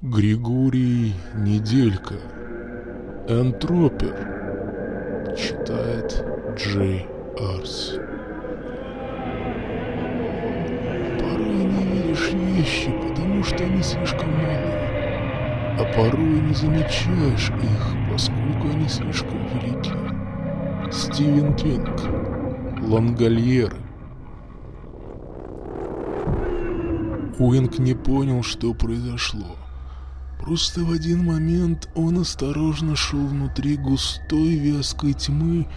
[0.00, 2.14] Григорий Неделька.
[3.26, 4.14] Энтропер.
[5.36, 6.24] Читает
[6.54, 7.04] Джей
[7.36, 7.98] Арс.
[11.18, 18.68] Порой не видишь вещи, потому что они слишком малые, а порой не замечаешь их, поскольку
[18.68, 19.90] они слишком велики.
[20.92, 22.00] Стивен Кинг.
[22.88, 23.78] Лангольеры.
[27.40, 29.57] Уинк не понял, что произошло.
[30.48, 35.68] Просто в один момент он осторожно шел внутри густой вязкой тьмы,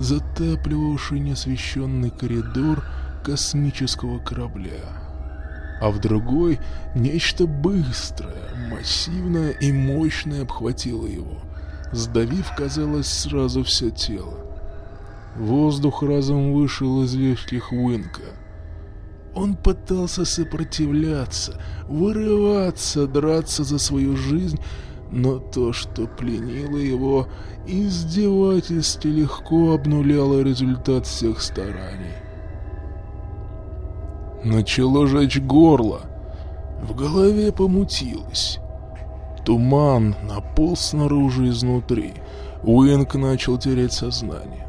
[0.00, 2.82] затапливавшей неосвещенный коридор
[3.22, 4.82] космического корабля.
[5.80, 6.58] А в другой
[6.96, 11.38] нечто быстрое, массивное и мощное обхватило его,
[11.92, 14.40] сдавив, казалось, сразу все тело.
[15.36, 18.22] Воздух разом вышел из легких Уинка—
[19.36, 24.58] он пытался сопротивляться, вырываться, драться за свою жизнь,
[25.12, 27.28] но то, что пленило его,
[27.66, 32.14] издевательски легко обнуляло результат всех стараний.
[34.42, 36.00] Начало жечь горло,
[36.80, 38.58] в голове помутилось.
[39.44, 42.14] Туман наполз снаружи изнутри.
[42.62, 44.65] Уинк начал терять сознание.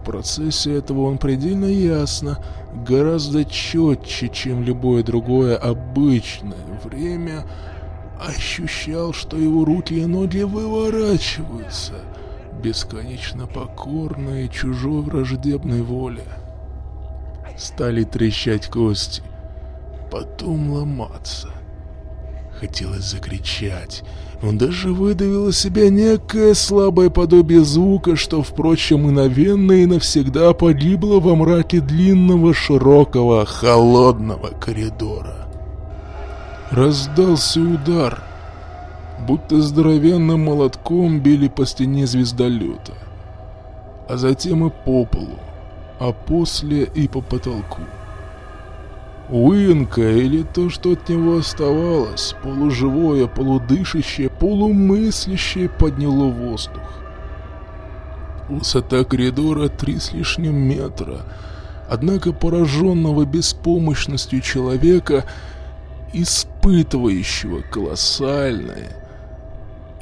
[0.00, 2.38] В процессе этого он предельно ясно,
[2.86, 7.44] гораздо четче, чем любое другое обычное время,
[8.18, 11.92] ощущал, что его руки и ноги выворачиваются,
[12.62, 16.24] бесконечно покорные чужой враждебной воле.
[17.58, 19.22] Стали трещать кости,
[20.10, 21.50] потом ломаться.
[22.58, 24.02] Хотелось закричать.
[24.42, 31.20] Он даже выдавил из себя некое слабое подобие звука, что, впрочем, мгновенно и навсегда погибло
[31.20, 35.46] во мраке длинного, широкого, холодного коридора.
[36.70, 38.22] Раздался удар,
[39.26, 42.94] будто здоровенным молотком били по стене звездолета,
[44.08, 45.38] а затем и по полу,
[45.98, 47.82] а после и по потолку.
[49.30, 56.82] Уинка или то, что от него оставалось, полуживое, полудышащее, полумыслящее, подняло воздух.
[58.48, 61.20] Высота коридора три с лишним метра,
[61.88, 65.24] однако пораженного беспомощностью человека,
[66.12, 68.96] испытывающего колоссальное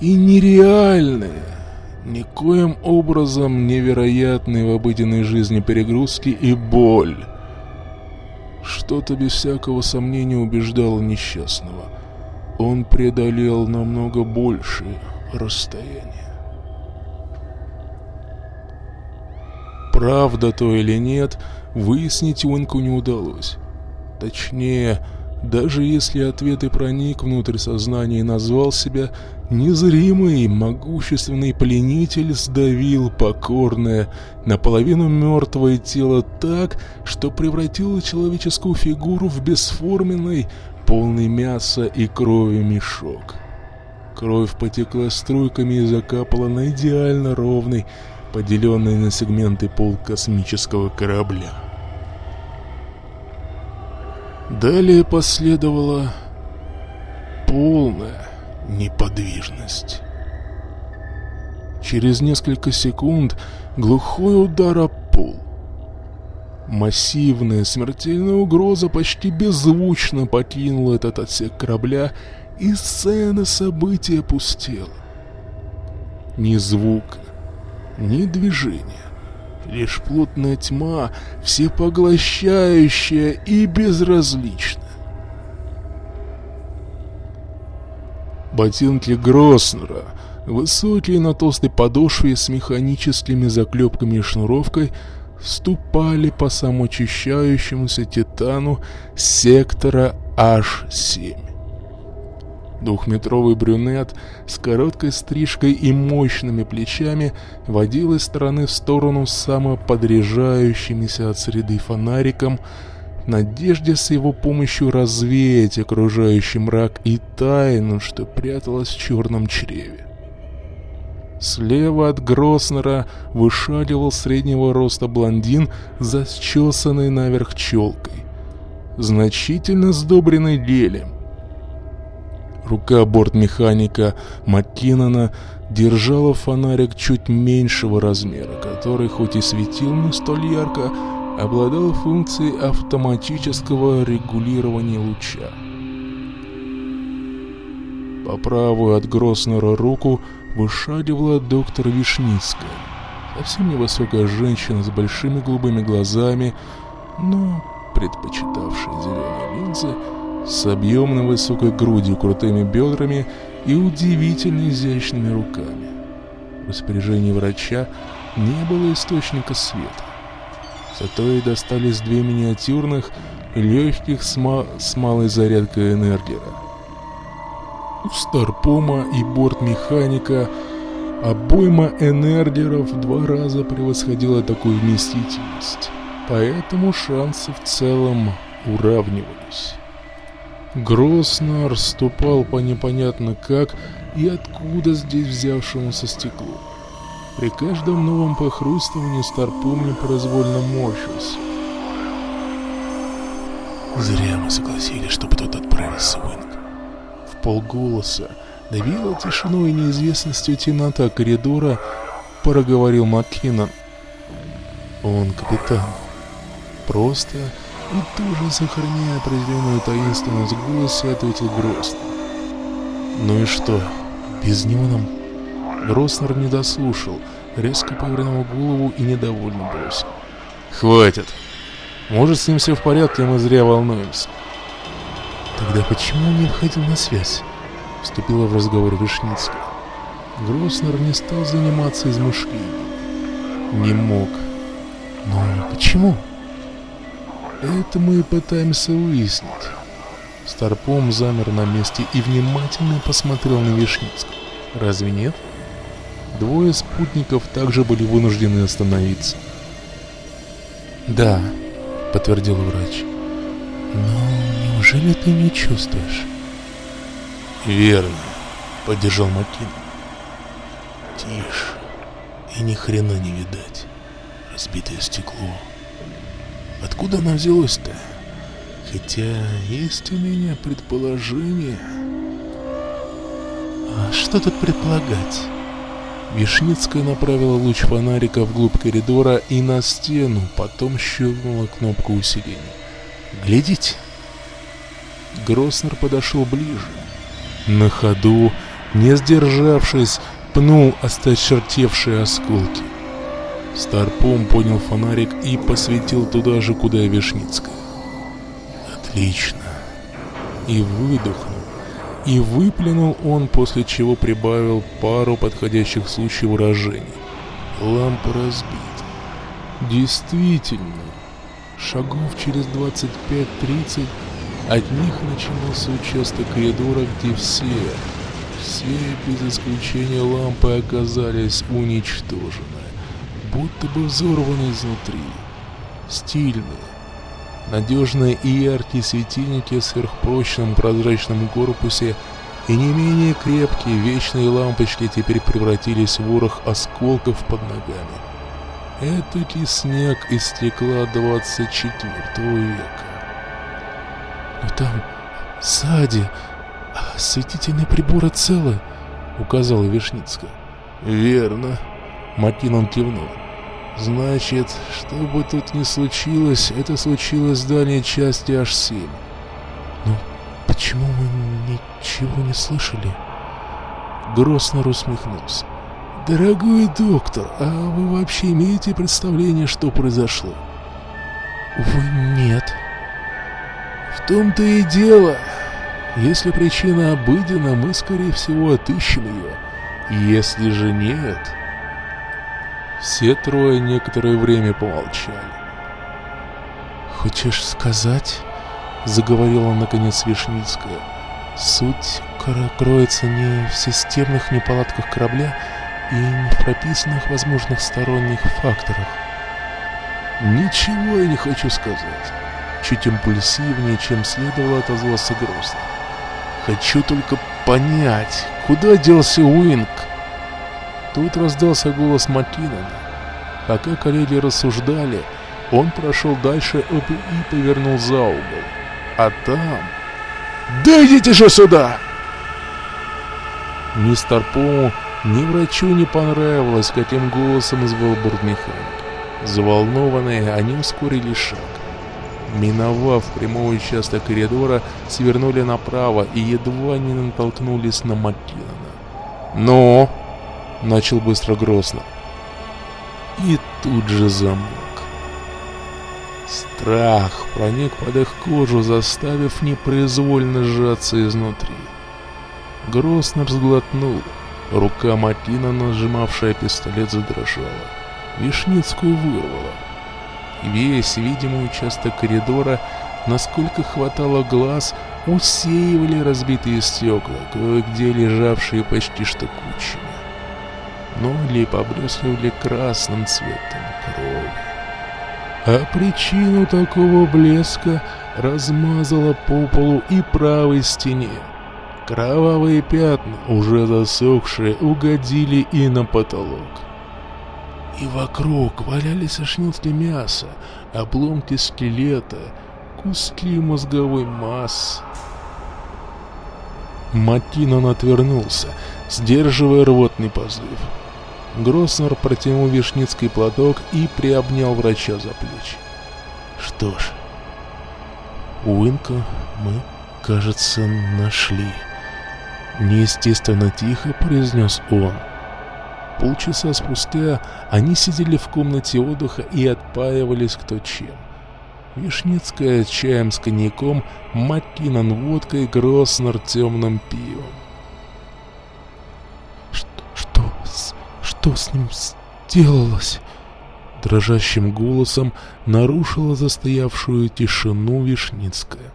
[0.00, 1.44] и нереальное,
[2.06, 7.26] никоим образом невероятные в обыденной жизни перегрузки и боль—
[8.62, 11.86] что-то без всякого сомнения убеждало несчастного.
[12.58, 14.98] Он преодолел намного большее
[15.32, 16.28] расстояние.
[19.92, 21.38] Правда то или нет,
[21.74, 23.56] выяснить Уинку не удалось.
[24.20, 25.00] Точнее,
[25.42, 29.10] даже если ответ и проник внутрь сознания и назвал себя,
[29.50, 34.08] незримый, могущественный пленитель сдавил покорное,
[34.44, 40.46] наполовину мертвое тело так, что превратило человеческую фигуру в бесформенный,
[40.86, 43.36] полный мяса и крови мешок.
[44.14, 47.86] Кровь потекла струйками и закапала на идеально ровный,
[48.32, 51.52] поделенный на сегменты пол космического корабля.
[54.50, 56.12] Далее последовала
[57.46, 58.27] полная
[58.68, 60.02] неподвижность.
[61.82, 63.36] Через несколько секунд
[63.76, 65.36] глухой удар о пол.
[66.66, 72.12] Массивная смертельная угроза почти беззвучно покинула этот отсек корабля,
[72.58, 74.88] и сцена события пустела.
[76.36, 77.18] Ни звука,
[77.96, 78.82] ни движения.
[79.64, 81.10] Лишь плотная тьма,
[81.42, 84.87] всепоглощающая и безразличная.
[88.52, 90.04] Ботинки Гроснера,
[90.46, 94.92] высокие на толстой подошве с механическими заклепками и шнуровкой,
[95.40, 98.80] ступали по самоочищающемуся титану
[99.14, 101.36] сектора H7.
[102.80, 104.14] Двухметровый брюнет
[104.46, 107.32] с короткой стрижкой и мощными плечами
[107.66, 112.60] водил из стороны в сторону самоподряжающимися от среды фонариком,
[113.28, 120.06] надежде с его помощью развеять окружающий мрак и тайну, что пряталась в черном чреве.
[121.40, 125.68] Слева от Гроснера вышагивал среднего роста блондин,
[126.00, 128.24] засчесанный наверх челкой,
[128.96, 131.10] значительно сдобренный гелем.
[132.64, 134.14] Рука бортмеханика
[134.46, 135.32] Маккинона
[135.70, 140.90] держала фонарик чуть меньшего размера, который хоть и светил не столь ярко,
[141.38, 145.50] обладал функцией автоматического регулирования луча.
[148.26, 150.20] По правую от Гроснера руку
[150.56, 152.68] вышагивала доктор Вишницкая.
[153.36, 156.54] Совсем невысокая женщина с большими голубыми глазами,
[157.20, 157.64] но
[157.94, 159.94] предпочитавшая зеленые линзы,
[160.44, 163.26] с объемной высокой грудью, крутыми бедрами
[163.64, 165.88] и удивительно изящными руками.
[166.64, 167.88] В распоряжении врача
[168.36, 170.07] не было источника света.
[170.98, 173.10] Зато и достались две миниатюрных,
[173.54, 174.36] легких с,
[174.78, 176.40] с малой зарядкой энергера.
[178.12, 180.48] Старпома и бортмеханика
[181.22, 185.90] обойма энергеров в два раза превосходила такую вместительность,
[186.28, 188.32] поэтому шансы в целом
[188.66, 189.74] уравнивались.
[190.74, 193.74] Гроснар ступал по непонятно как
[194.16, 196.58] и откуда здесь взявшемуся стеклу.
[197.38, 201.38] При каждом новом похрустывании Старпом непроизвольно морщился.
[203.96, 206.58] Зря мы согласились, чтобы тот отправился в Инг.
[207.30, 208.32] В полголоса,
[208.72, 211.78] давила тишину и неизвестностью темнота коридора,
[212.42, 213.70] проговорил Маккинон.
[215.04, 215.84] Он капитан.
[216.88, 221.98] Просто и тоже сохраняя определенную таинственность в голосе, ответил Грозно.
[223.22, 223.80] Ну и что,
[224.42, 225.17] без него нам...
[225.88, 227.18] Гроснер не дослушал,
[227.56, 230.06] резко повернул голову и недовольно бросил.
[230.70, 231.26] «Хватит!
[232.10, 234.28] Может, с ним все в порядке, мы зря волнуемся».
[235.58, 237.42] «Тогда почему он не входил на связь?»
[238.02, 239.62] Вступила в разговор Вишницкая.
[240.46, 243.82] Гроснер не стал заниматься измышлением.
[243.82, 244.28] Не мог.
[245.24, 246.14] «Но почему?»
[247.62, 249.50] Это мы и пытаемся выяснить.
[250.44, 254.34] Старпом замер на месте и внимательно посмотрел на Вишницкого.
[254.74, 255.34] Разве нет?
[256.38, 259.36] Двое спутников также были вынуждены остановиться.
[261.08, 261.40] «Да»,—
[262.12, 263.02] подтвердил врач.
[263.92, 266.22] «Но неужели ты не чувствуешь?»
[267.66, 268.14] «Верно»,—
[268.86, 269.66] поддержал Макин.
[271.16, 271.74] «Тише,
[272.56, 273.86] и ни хрена не видать.
[274.52, 275.58] Разбитое стекло.
[276.84, 277.90] Откуда оно взялось-то?
[278.92, 279.34] Хотя
[279.68, 281.78] есть у меня предположение...»
[283.90, 285.57] «А что тут предполагать?»
[286.34, 292.58] Вишницкая направила луч фонарика вглубь коридора и на стену, потом щелкнула кнопку усиления.
[293.44, 293.94] «Глядите!»
[295.46, 296.86] Гроснер подошел ближе.
[297.66, 298.52] На ходу,
[298.94, 300.20] не сдержавшись,
[300.52, 302.82] пнул осточертевшие осколки.
[303.74, 307.74] Старпом поднял фонарик и посветил туда же, куда Вишницкая.
[308.92, 309.62] «Отлично!»
[310.66, 311.47] И выдохнул.
[312.28, 317.02] И выплюнул он, после чего прибавил пару подходящих случаев выражений.
[317.80, 319.04] Лампа разбита.
[319.90, 321.06] Действительно,
[321.78, 324.04] шагов через 25-30
[324.68, 327.64] от них начинался участок коридора, где все,
[328.60, 328.84] все
[329.26, 332.84] без исключения лампы оказались уничтожены,
[333.54, 335.24] будто бы взорваны изнутри.
[336.10, 336.62] Стильные,
[337.70, 342.14] надежные и яркие светильники в сверхпрочном прозрачном корпусе
[342.66, 348.18] и не менее крепкие вечные лампочки теперь превратились в ворох осколков под ногами.
[349.00, 351.92] Это снег из стекла 24
[352.36, 353.04] века.
[354.62, 355.02] «Но там,
[355.62, 356.28] сзади,
[357.14, 358.78] осветительные приборы целы»,—
[359.38, 360.50] указала Вишницкая.
[361.02, 361.78] «Верно»,—
[362.36, 363.28] Макинон кивнул.
[364.00, 369.08] Значит, что бы тут ни случилось, это случилось в дальней части H7.
[370.06, 370.16] Но
[370.66, 373.12] почему мы ничего не слышали?
[374.36, 375.64] Гроснер усмехнулся.
[376.28, 380.52] Дорогой доктор, а вы вообще имеете представление, что произошло?
[381.78, 382.02] Увы,
[382.36, 382.72] нет.
[384.16, 385.36] В том-то и дело.
[386.16, 389.56] Если причина обыденна, мы, скорее всего, отыщем ее.
[390.10, 391.38] Если же нет,
[393.00, 395.38] все трое некоторое время помолчали.
[397.16, 398.40] «Хочешь сказать?»—
[399.04, 400.98] заговорила наконец Вишницкая.
[401.56, 402.22] «Суть
[402.78, 405.56] кроется не в системных неполадках корабля
[406.10, 409.06] и не в прописанных возможных сторонних факторах».
[410.40, 412.32] «Ничего я не хочу сказать».
[412.88, 415.80] Чуть импульсивнее, чем следовало, отозвался грустно.
[416.64, 417.36] «Хочу только
[417.66, 419.88] понять, куда делся Уинг?»
[421.18, 422.86] Тут раздался голос Маккинона.
[423.66, 425.20] Пока коллеги рассуждали,
[425.72, 428.62] он прошел дальше и повернул за угол.
[429.16, 429.80] А там...
[430.84, 431.98] «Да идите же сюда!»
[433.96, 434.92] Ни Старпому,
[435.24, 439.02] ни врачу не понравилось, каким голосом звал бортмеханик.
[439.44, 441.58] Заволнованные, они ускорили шаг.
[442.60, 448.68] Миновав прямой участок коридора, свернули направо и едва не натолкнулись на Маккинона.
[449.56, 450.08] «Ну?»—
[450.82, 452.02] начал быстро Грозно.
[453.44, 454.68] И тут же замок.
[456.46, 461.74] Страх проник под их кожу, заставив непроизвольно сжаться изнутри.
[462.88, 464.22] Гроснер сглотнул.
[464.72, 467.68] Рука Матина, нажимавшая пистолет, задрожала.
[468.38, 469.72] Вишницкую вырвала.
[470.62, 472.80] Весь видимый участок коридора,
[473.26, 474.94] насколько хватало глаз,
[475.26, 480.07] усеивали разбитые стекла, кое-где лежавшие почти что кучами.
[481.20, 484.52] Ноли поблескивали красным цветом крови.
[485.66, 488.02] А причину такого блеска
[488.36, 491.28] размазала по полу и правой стене.
[492.06, 496.68] Кровавые пятна, уже засохшие, угодили и на потолок.
[498.00, 500.46] И вокруг валялись ошметки мяса,
[500.94, 502.38] обломки скелета,
[503.02, 505.02] куски мозговой массы.
[507.12, 508.68] Матинон отвернулся,
[509.10, 510.78] сдерживая рвотный позыв.
[511.58, 515.76] Гроснер протянул вишницкий платок и приобнял врача за плечи.
[516.60, 517.10] Что ж,
[518.64, 519.14] Уинка
[519.62, 519.80] мы,
[520.22, 520.86] кажется,
[521.18, 521.72] нашли.
[522.80, 525.12] Неестественно тихо произнес он.
[526.20, 531.10] Полчаса спустя они сидели в комнате отдыха и отпаивались кто чем.
[531.96, 537.67] Вишницкая чаем с коньяком, Маккинон водкой, Гроснер темным пивом.
[541.40, 541.88] Что с ним
[542.48, 543.20] сделалось?»
[544.02, 545.32] Дрожащим голосом
[545.66, 548.92] нарушила застоявшую тишину Вишницкая.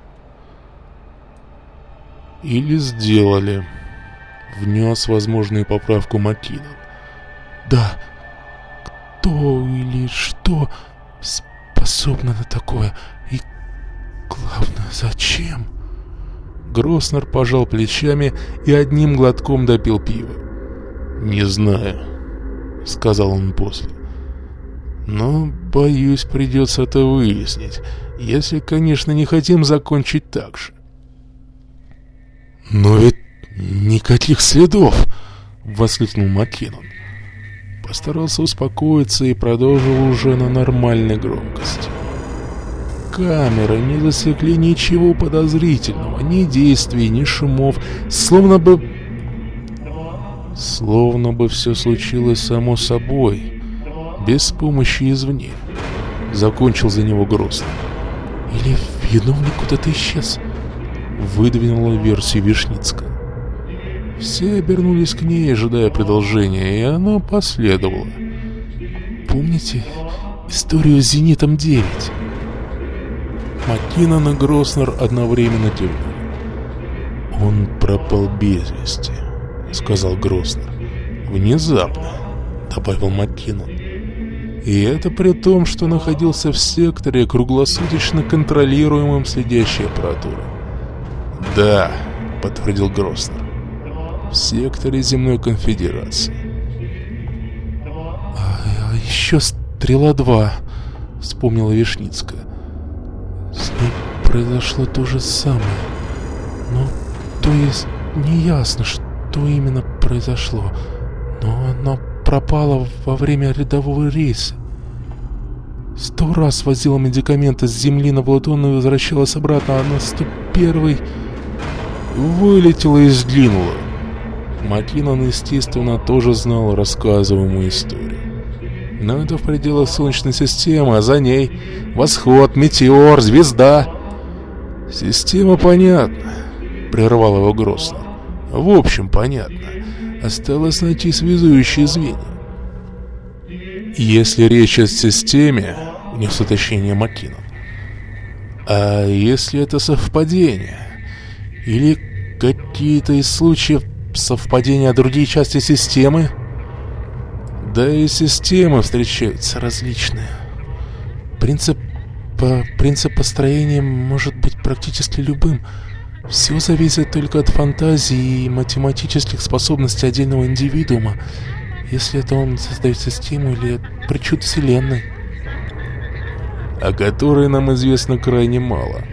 [2.41, 3.65] «Или сделали»,—
[4.61, 6.75] внес возможную поправку Макинон.
[7.69, 7.99] «Да,
[8.85, 10.69] кто или что
[11.19, 12.95] способно на такое?
[13.29, 13.41] И
[14.29, 15.67] главное, зачем?»
[16.73, 18.33] Гроснер пожал плечами
[18.65, 20.31] и одним глотком допил пиво.
[21.21, 22.12] «Не знаю».—
[22.85, 23.89] сказал он после.
[25.05, 27.81] «Но, боюсь, придется это выяснить,
[28.19, 30.73] если, конечно, не хотим закончить так же».
[32.71, 33.17] «Но ведь
[33.57, 34.95] никаких следов!»—
[35.63, 36.85] воскликнул Маккинон.
[37.85, 41.89] Постарался успокоиться и продолжил уже на нормальной громкости.
[43.11, 47.77] Камеры не засекли ничего подозрительного, ни действий, ни шумов,
[48.09, 48.81] словно бы
[50.55, 53.61] Словно бы все случилось само собой,
[54.27, 55.49] без помощи извне.
[56.31, 57.67] Закончил за него грустно.
[58.53, 58.77] Или
[59.11, 60.39] виновник куда-то исчез?
[61.35, 63.09] Выдвинула версию Вишницкая.
[64.19, 68.07] Все обернулись к ней, ожидая продолжения, и оно последовало.
[69.27, 69.83] Помните
[70.47, 71.83] историю с «Зенитом-9»?
[73.67, 76.13] Маккинон и Гроснер одновременно кивнули.
[77.41, 79.11] Он пропал без вести.—
[79.73, 80.69] сказал Гроснер.
[81.29, 82.11] «Внезапно»,—
[82.75, 83.69] добавил Маккинон.
[84.65, 90.45] И это при том, что находился в секторе, круглосуточно контролируемым следящей аппаратурой.
[91.55, 91.91] «Да»,—
[92.41, 93.43] подтвердил Гроснер,—
[94.31, 96.33] «в секторе Земной Конфедерации».
[98.37, 100.49] «А, а еще Стрела-2»,—
[101.21, 102.41] вспомнила Вишницкая.
[103.53, 103.91] «С ней
[104.23, 105.61] произошло то же самое.
[106.71, 106.87] Но,
[107.41, 109.02] то есть, неясно, что
[109.33, 110.71] что именно произошло,
[111.41, 114.53] но она пропала во время рядового рейса.
[115.97, 120.99] Сто раз возила медикаменты с земли на Плутон и возвращалась обратно, а на 101
[122.15, 123.73] вылетела и сдвинула.
[124.69, 128.17] Макинон, естественно, тоже знал рассказываемую историю.
[129.01, 131.59] Но это в пределах Солнечной системы, а за ней
[131.95, 133.87] восход, метеор, звезда.
[134.91, 136.33] Система понятна,
[136.91, 138.12] прервал его Гроссер.
[138.53, 139.67] В общем, понятно.
[140.21, 142.19] Осталось найти связующие звенья.
[143.97, 145.75] Если речь о системе,
[146.13, 147.41] внес уточнение Маккинон,
[148.67, 150.87] а если это совпадение?
[151.65, 153.83] Или какие-то из случаев
[154.13, 156.29] совпадения другие части системы?
[157.73, 160.29] Да и системы встречаются различные.
[161.39, 161.79] Принцип,
[162.77, 165.65] принцип построения может быть практически любым–
[166.29, 171.17] все зависит только от фантазии и математических способностей отдельного индивидуума,
[171.91, 175.03] если это он создает систему или причуд Вселенной.
[176.81, 179.03] О которой нам известно крайне мало,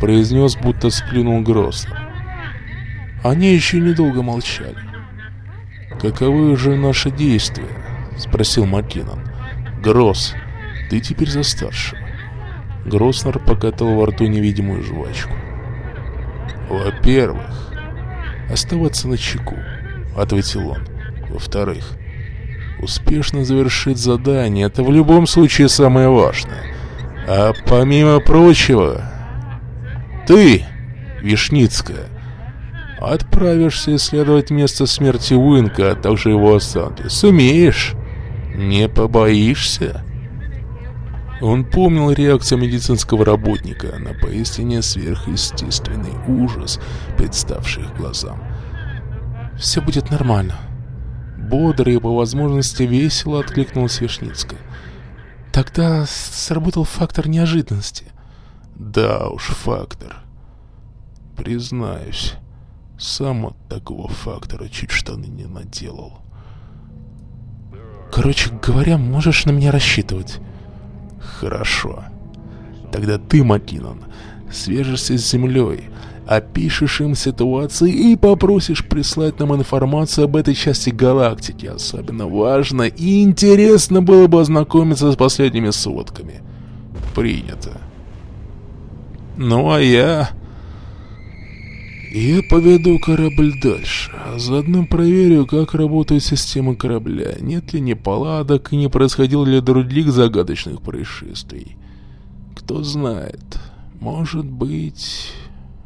[0.00, 2.10] произнес, будто сплюнул Гроссно.
[3.22, 4.76] Они еще недолго молчали.
[6.00, 7.68] «Каковы же наши действия?»—
[8.18, 9.20] спросил Маккинон.
[9.82, 10.34] «Гросс,
[10.90, 12.00] ты теперь за старшего.
[12.84, 15.32] Гроснер покатал во рту невидимую жвачку.
[16.68, 17.72] «Во-первых,
[18.50, 19.56] оставаться на чеку»,—
[20.16, 20.78] ответил он.
[21.30, 21.84] «Во-вторых,
[22.80, 26.62] успешно завершить задание— это в любом случае самое важное.
[27.26, 29.02] А помимо прочего,
[30.26, 30.64] ты,
[31.22, 32.06] Вишницкая,
[33.00, 37.08] отправишься исследовать место смерти Уинка, а также его останки.
[37.08, 37.94] Сумеешь?
[38.54, 40.02] Не побоишься?»
[41.40, 46.80] Он помнил реакцию медицинского работника на поистине сверхъестественный ужас,
[47.16, 48.42] представший их глазам.
[49.58, 50.56] «Все будет нормально».
[51.38, 54.60] Бодро и по возможности весело откликнулась Вишницкая.
[55.52, 58.06] Тогда сработал фактор неожиданности.
[58.74, 60.16] Да уж, фактор.
[61.36, 62.34] Признаюсь,
[62.98, 66.22] сам от такого фактора чуть штаны не наделал.
[68.10, 70.40] Короче говоря, можешь на меня рассчитывать.
[71.40, 72.04] Хорошо.
[72.92, 74.04] Тогда ты, Макинон,
[74.52, 75.84] свяжешься с землей,
[76.26, 81.66] опишешь им ситуацию и попросишь прислать нам информацию об этой части галактики.
[81.66, 86.40] Особенно важно и интересно было бы ознакомиться с последними сводками.
[87.14, 87.80] Принято.
[89.36, 90.30] Ну а я...
[92.16, 98.76] Я поведу корабль дальше, а заодно проверю, как работает система корабля, нет ли неполадок и
[98.76, 101.76] не происходило ли других загадочных происшествий.
[102.54, 103.58] Кто знает,
[104.00, 105.32] может быть...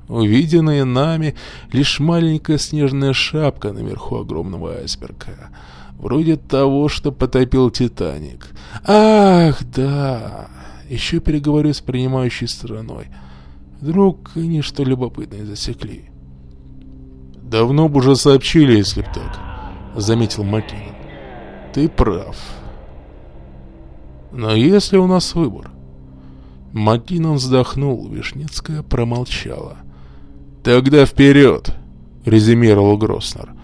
[0.09, 1.35] Увиденная нами
[1.71, 5.51] лишь маленькая снежная шапка наверху огромного айсберга.
[5.99, 8.49] Вроде того, что потопил Титаник.
[8.85, 10.49] Ах, да!
[10.89, 13.09] Еще переговорю с принимающей стороной.
[13.81, 16.08] Вдруг они что любопытное засекли.
[17.51, 19.39] «Давно бы уже сообщили, если б так»,—
[19.97, 20.95] заметил Маккинон.
[21.73, 22.37] «Ты прав.
[24.33, 25.71] Но если у нас выбор?»
[26.75, 29.79] Маккинон вздохнул, Вишницкая промолчала.
[30.63, 31.75] «Тогда вперед!»—
[32.27, 33.55] резюмировал Гроснер.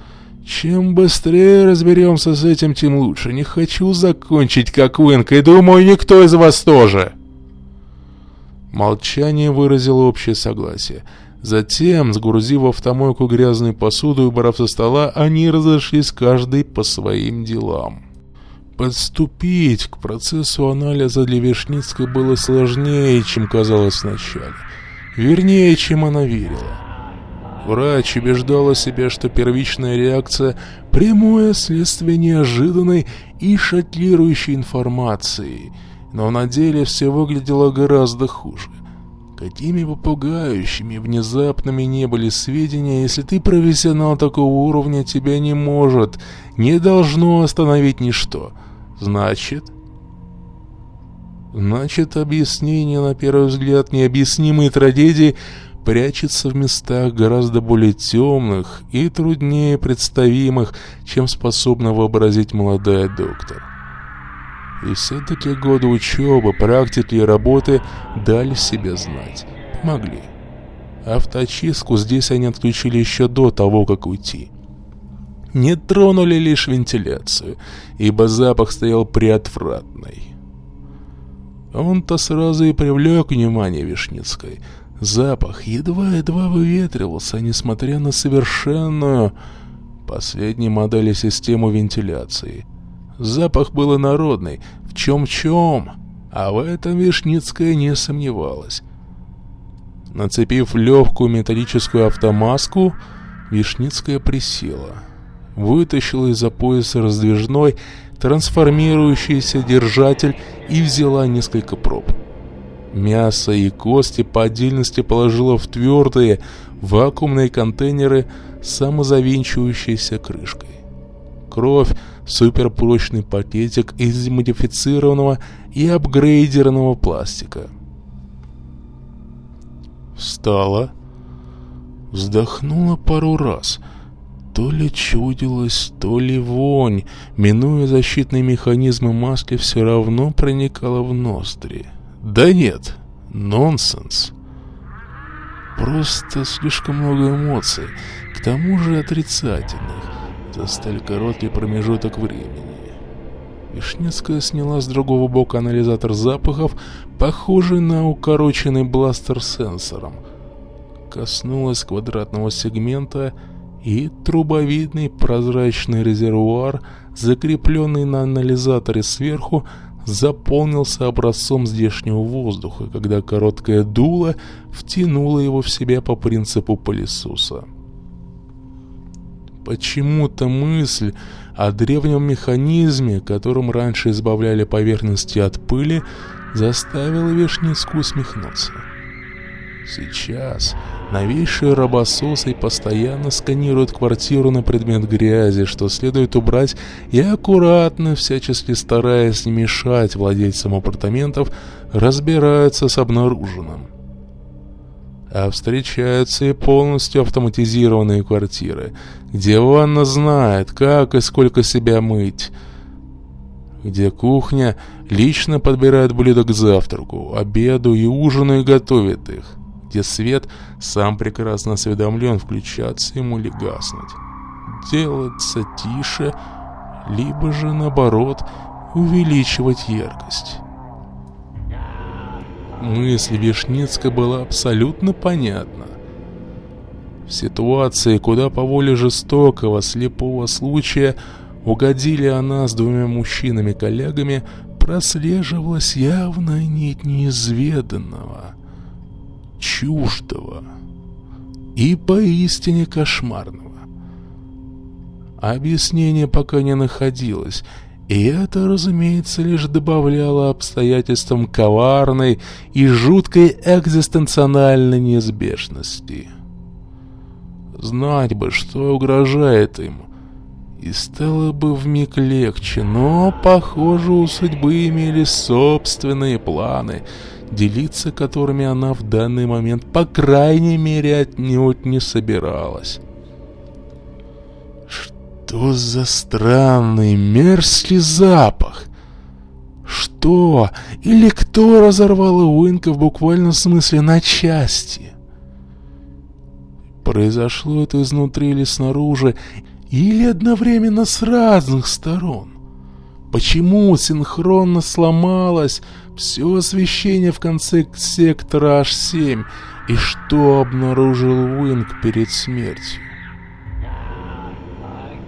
[0.46, 3.34] «Чем быстрее разберемся с этим, тем лучше.
[3.34, 7.12] Не хочу закончить как Уинка, и думаю, никто из вас тоже!»
[8.72, 11.04] Молчание выразило общее согласие—
[11.44, 17.44] Затем, сгрузив в автомойку грязную посуду и убрав со стола, они разошлись каждый по своим
[17.44, 18.06] делам.
[18.78, 24.54] Подступить к процессу анализа для Вишницкой было сложнее, чем казалось вначале.
[25.18, 26.78] Вернее, чем она верила.
[27.66, 30.56] Врач убеждала себя, что первичная реакция–
[30.90, 33.06] прямое следствие неожиданной
[33.38, 35.74] и шокирующей информации,
[36.10, 38.70] но на деле все выглядело гораздо хуже.
[39.36, 46.18] Какими бы пугающими, внезапными не были сведения, если ты профессионал такого уровня, тебя не может,
[46.56, 48.52] не должно остановить ничто.
[49.00, 49.64] Значит...
[51.52, 55.36] Значит, объяснение, на первый взгляд, необъяснимой трагедии
[55.84, 63.73] прячется в местах гораздо более темных и труднее представимых, чем способна вообразить молодая доктор.
[64.84, 67.80] И все-таки годы учебы, практики и работы
[68.26, 69.46] дали себе знать.
[69.80, 70.20] Помогли.
[71.06, 74.50] Авточистку здесь они отключили еще до того, как уйти.
[75.54, 77.56] Не тронули лишь вентиляцию,
[77.98, 80.22] ибо запах стоял приотвратный.
[81.72, 84.60] Он-то сразу и привлек внимание Вишницкой.
[85.00, 89.32] Запах едва-едва выветривался, несмотря на совершенную
[90.06, 92.66] последней модели систему вентиляции–
[93.18, 95.92] Запах был инородный, в чем-чем,
[96.32, 98.82] а в этом Вишницкая не сомневалась.
[100.12, 102.94] Нацепив легкую металлическую автомаску,
[103.50, 104.94] Вишницкая присела.
[105.54, 107.76] Вытащила из-за пояса раздвижной,
[108.18, 110.36] трансформирующийся держатель
[110.68, 112.10] и взяла несколько проб.
[112.92, 116.40] Мясо и кости по отдельности положила в твердые,
[116.80, 118.26] вакуумные контейнеры
[118.62, 120.83] с самозавинчивающейся крышкой.
[121.54, 121.94] Кровь
[122.26, 125.38] суперпрочный пакетик из модифицированного
[125.72, 127.68] и апгрейдерного пластика.
[130.16, 130.90] Встала,
[132.10, 133.78] вздохнула пару раз.
[134.52, 137.04] То ли чудилось, то ли вонь,
[137.36, 141.86] минуя защитные механизмы маски, все равно проникала в ноздри.
[142.20, 142.96] Да нет,
[143.32, 144.32] нонсенс.
[145.78, 147.86] Просто слишком много эмоций,
[148.34, 150.23] к тому же отрицательных
[150.54, 152.48] за столь короткий промежуток времени.
[153.72, 156.76] Вишнецкая сняла с другого бока анализатор запахов,
[157.18, 160.14] похожий на укороченный бластер сенсором.
[161.10, 163.34] Коснулась квадратного сегмента,
[163.82, 166.80] и трубовидный прозрачный резервуар,
[167.14, 169.64] закрепленный на анализаторе сверху,
[170.06, 174.36] заполнился образцом здешнего воздуха, когда короткое дуло
[174.72, 177.64] втянуло его в себя по принципу пылесоса.
[179.64, 181.12] Почему-то мысль
[181.56, 186.02] о древнем механизме, которым раньше избавляли поверхности от пыли,
[186.54, 188.72] заставила Вишницку усмехнуться.
[189.86, 190.74] Сейчас
[191.12, 196.74] новейшие робососы постоянно сканируют квартиру на предмет грязи, что следует убрать,
[197.10, 201.50] и аккуратно, всячески стараясь не мешать владельцам апартаментов,
[201.92, 203.93] разбираются с обнаруженным.
[205.34, 208.94] А встречаются и полностью автоматизированные квартиры,
[209.32, 212.52] где ванна знает, как и сколько себя мыть,
[213.82, 214.76] где кухня
[215.10, 219.44] лично подбирает блюда к завтраку, обеду и ужину и готовит их
[219.94, 220.48] где свет
[220.80, 224.10] сам прекрасно осведомлен, включаться ему или гаснуть.
[224.90, 226.34] Делаться тише,
[227.08, 228.42] либо же наоборот
[228.94, 230.58] увеличивать яркость.
[232.84, 235.86] Мысль Вишницка была абсолютно понятна.
[237.26, 241.16] В ситуации, куда по воле жестокого, слепого случая
[241.64, 244.42] угодили она с двумя мужчинами-коллегами,
[244.78, 248.54] прослеживалась явная нить неизведанного—
[249.58, 250.62] чуждого
[251.74, 253.72] и поистине кошмарного.
[255.40, 257.64] Объяснение пока не находилось,
[258.08, 262.38] и это, разумеется, лишь добавляло обстоятельствам коварной
[262.72, 266.28] и жуткой экзистенциональной неизбежности.
[267.78, 270.02] Знать бы, что угрожает им,
[270.80, 277.02] и стало бы вмиг легче, но, похоже, у судьбы имели собственные планы—
[277.54, 283.00] делиться которыми она в данный момент, по крайней мере, отнюдь не собиралась.
[285.54, 288.86] Что за странный мерзкий запах?
[289.86, 295.12] Что или кто разорвал Уинка в буквальном смысле на части?
[297.04, 299.36] Произошло это изнутри или снаружи,
[299.90, 302.54] или одновременно с разных сторон?
[303.30, 305.82] Почему синхронно сломалось
[306.16, 309.44] все освещение в конце сектора H7
[309.88, 313.13] и что обнаружил Уинг перед смертью?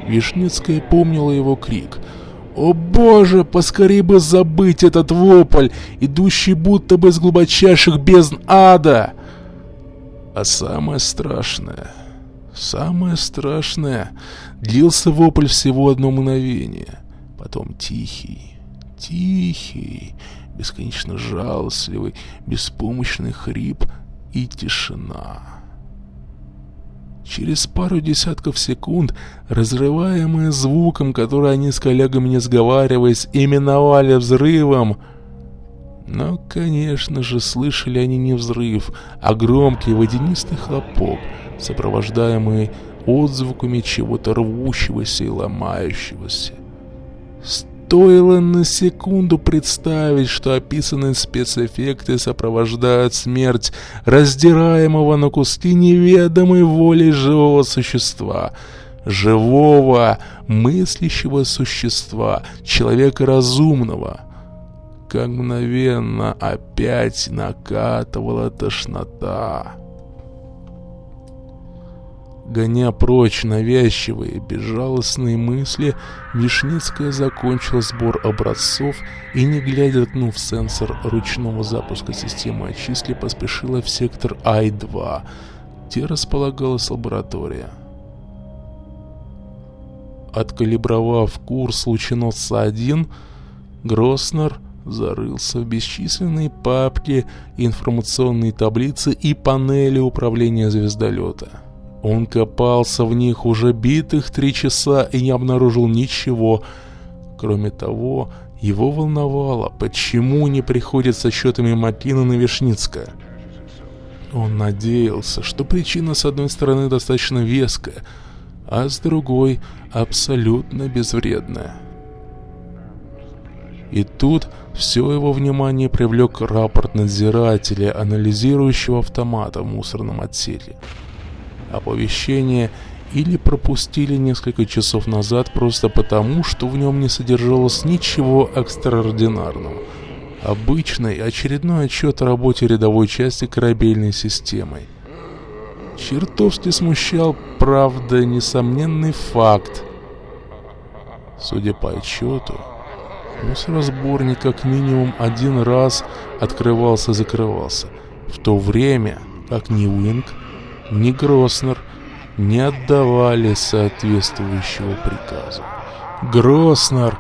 [0.09, 1.99] Вишницкая помнила его крик.
[2.57, 5.69] «О боже, поскорей бы забыть этот вопль,
[6.01, 9.13] идущий будто бы из глубочайших бездн ада!»
[10.35, 11.91] А самое страшное,
[12.55, 14.11] самое страшное,
[14.61, 16.99] длился вопль всего одно мгновение—
[17.39, 18.57] Потом тихий,
[18.99, 20.15] тихий,
[20.57, 22.15] бесконечно жалостливый,
[22.47, 23.85] беспомощный хрип
[24.33, 25.56] и тишина.
[27.29, 29.15] Через пару десятков секунд,
[29.49, 34.99] разрываемые звуком, который они с коллегами, не сговариваясь, именовали взрывом,
[36.07, 41.19] но, конечно же, слышали они не взрыв, а громкий водянистый хлопок,
[41.59, 42.71] сопровождаемый
[43.07, 46.53] отзвуками чего-то рвущегося и ломающегося.
[47.87, 53.73] Стоило на секунду представить, что описанные спецэффекты сопровождают смерть
[54.05, 58.55] раздираемого на куски неведомой волей живого существа.
[59.05, 60.19] Живого,
[60.49, 64.19] мыслящего существа, человека разумного.
[65.09, 69.77] Как мгновенно опять накатывала тошнота.
[72.49, 75.97] Гоня прочь навязчивые, безжалостные мысли,
[76.33, 78.95] Вишницкая закончила сбор образцов
[79.35, 85.23] и, не глядя ткнув сенсор ручного запуска системы очистки, поспешила в сектор Ай-2,
[85.89, 87.71] где располагалась лаборатория.
[90.33, 93.09] Откалибровав курс лученосца-1,
[93.83, 101.66] Гроснер зарылся в бесчисленные папки, информационные таблицы и панели управления звездолета.
[102.09, 106.63] Он копался в них уже битых три часа и не обнаружил ничего.
[107.37, 113.09] Кроме того, его волновало, почему не приходит со счетами Макина на Вишницкое.
[114.33, 118.05] Он надеялся, что причина с одной стороны достаточно веская,
[118.69, 119.59] а с другой
[119.91, 121.75] абсолютно безвредная.
[123.91, 130.77] И тут все его внимание привлек рапорт надзирателя, анализирующего автомата в мусорном отсеке
[131.77, 132.71] оповещение
[133.13, 139.83] или пропустили несколько часов назад просто потому, что в нем не содержалось ничего экстраординарного.
[140.43, 144.83] Обычный очередной отчет о работе рядовой части корабельной системы.
[145.97, 149.83] Чертовски смущал, правда, несомненный факт.
[151.39, 152.61] Судя по отчету,
[153.43, 156.05] Мусоросборник как минимум один раз
[156.41, 157.89] открывался-закрывался,
[158.29, 160.25] в то время как ни Уинг,
[160.91, 161.79] ни Гроснер
[162.37, 165.63] не отдавали соответствующего приказа.
[166.33, 167.19] Гроснер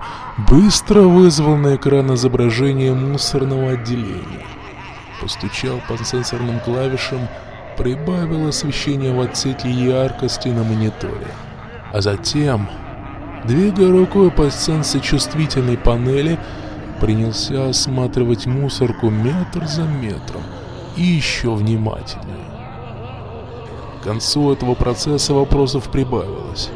[0.48, 4.46] быстро вызвал на экран изображение мусорного отделения.
[5.20, 7.28] Постучал по сенсорным клавишам,
[7.76, 11.28] прибавил освещение в отсеке яркости на мониторе.
[11.92, 12.68] А затем,
[13.44, 16.38] двигая рукой по сенсочувствительной панели,
[17.00, 20.42] принялся осматривать мусорку метр за метром
[20.96, 22.55] и еще внимательнее.
[24.06, 26.70] Концу этого процесса вопросов прибавилось.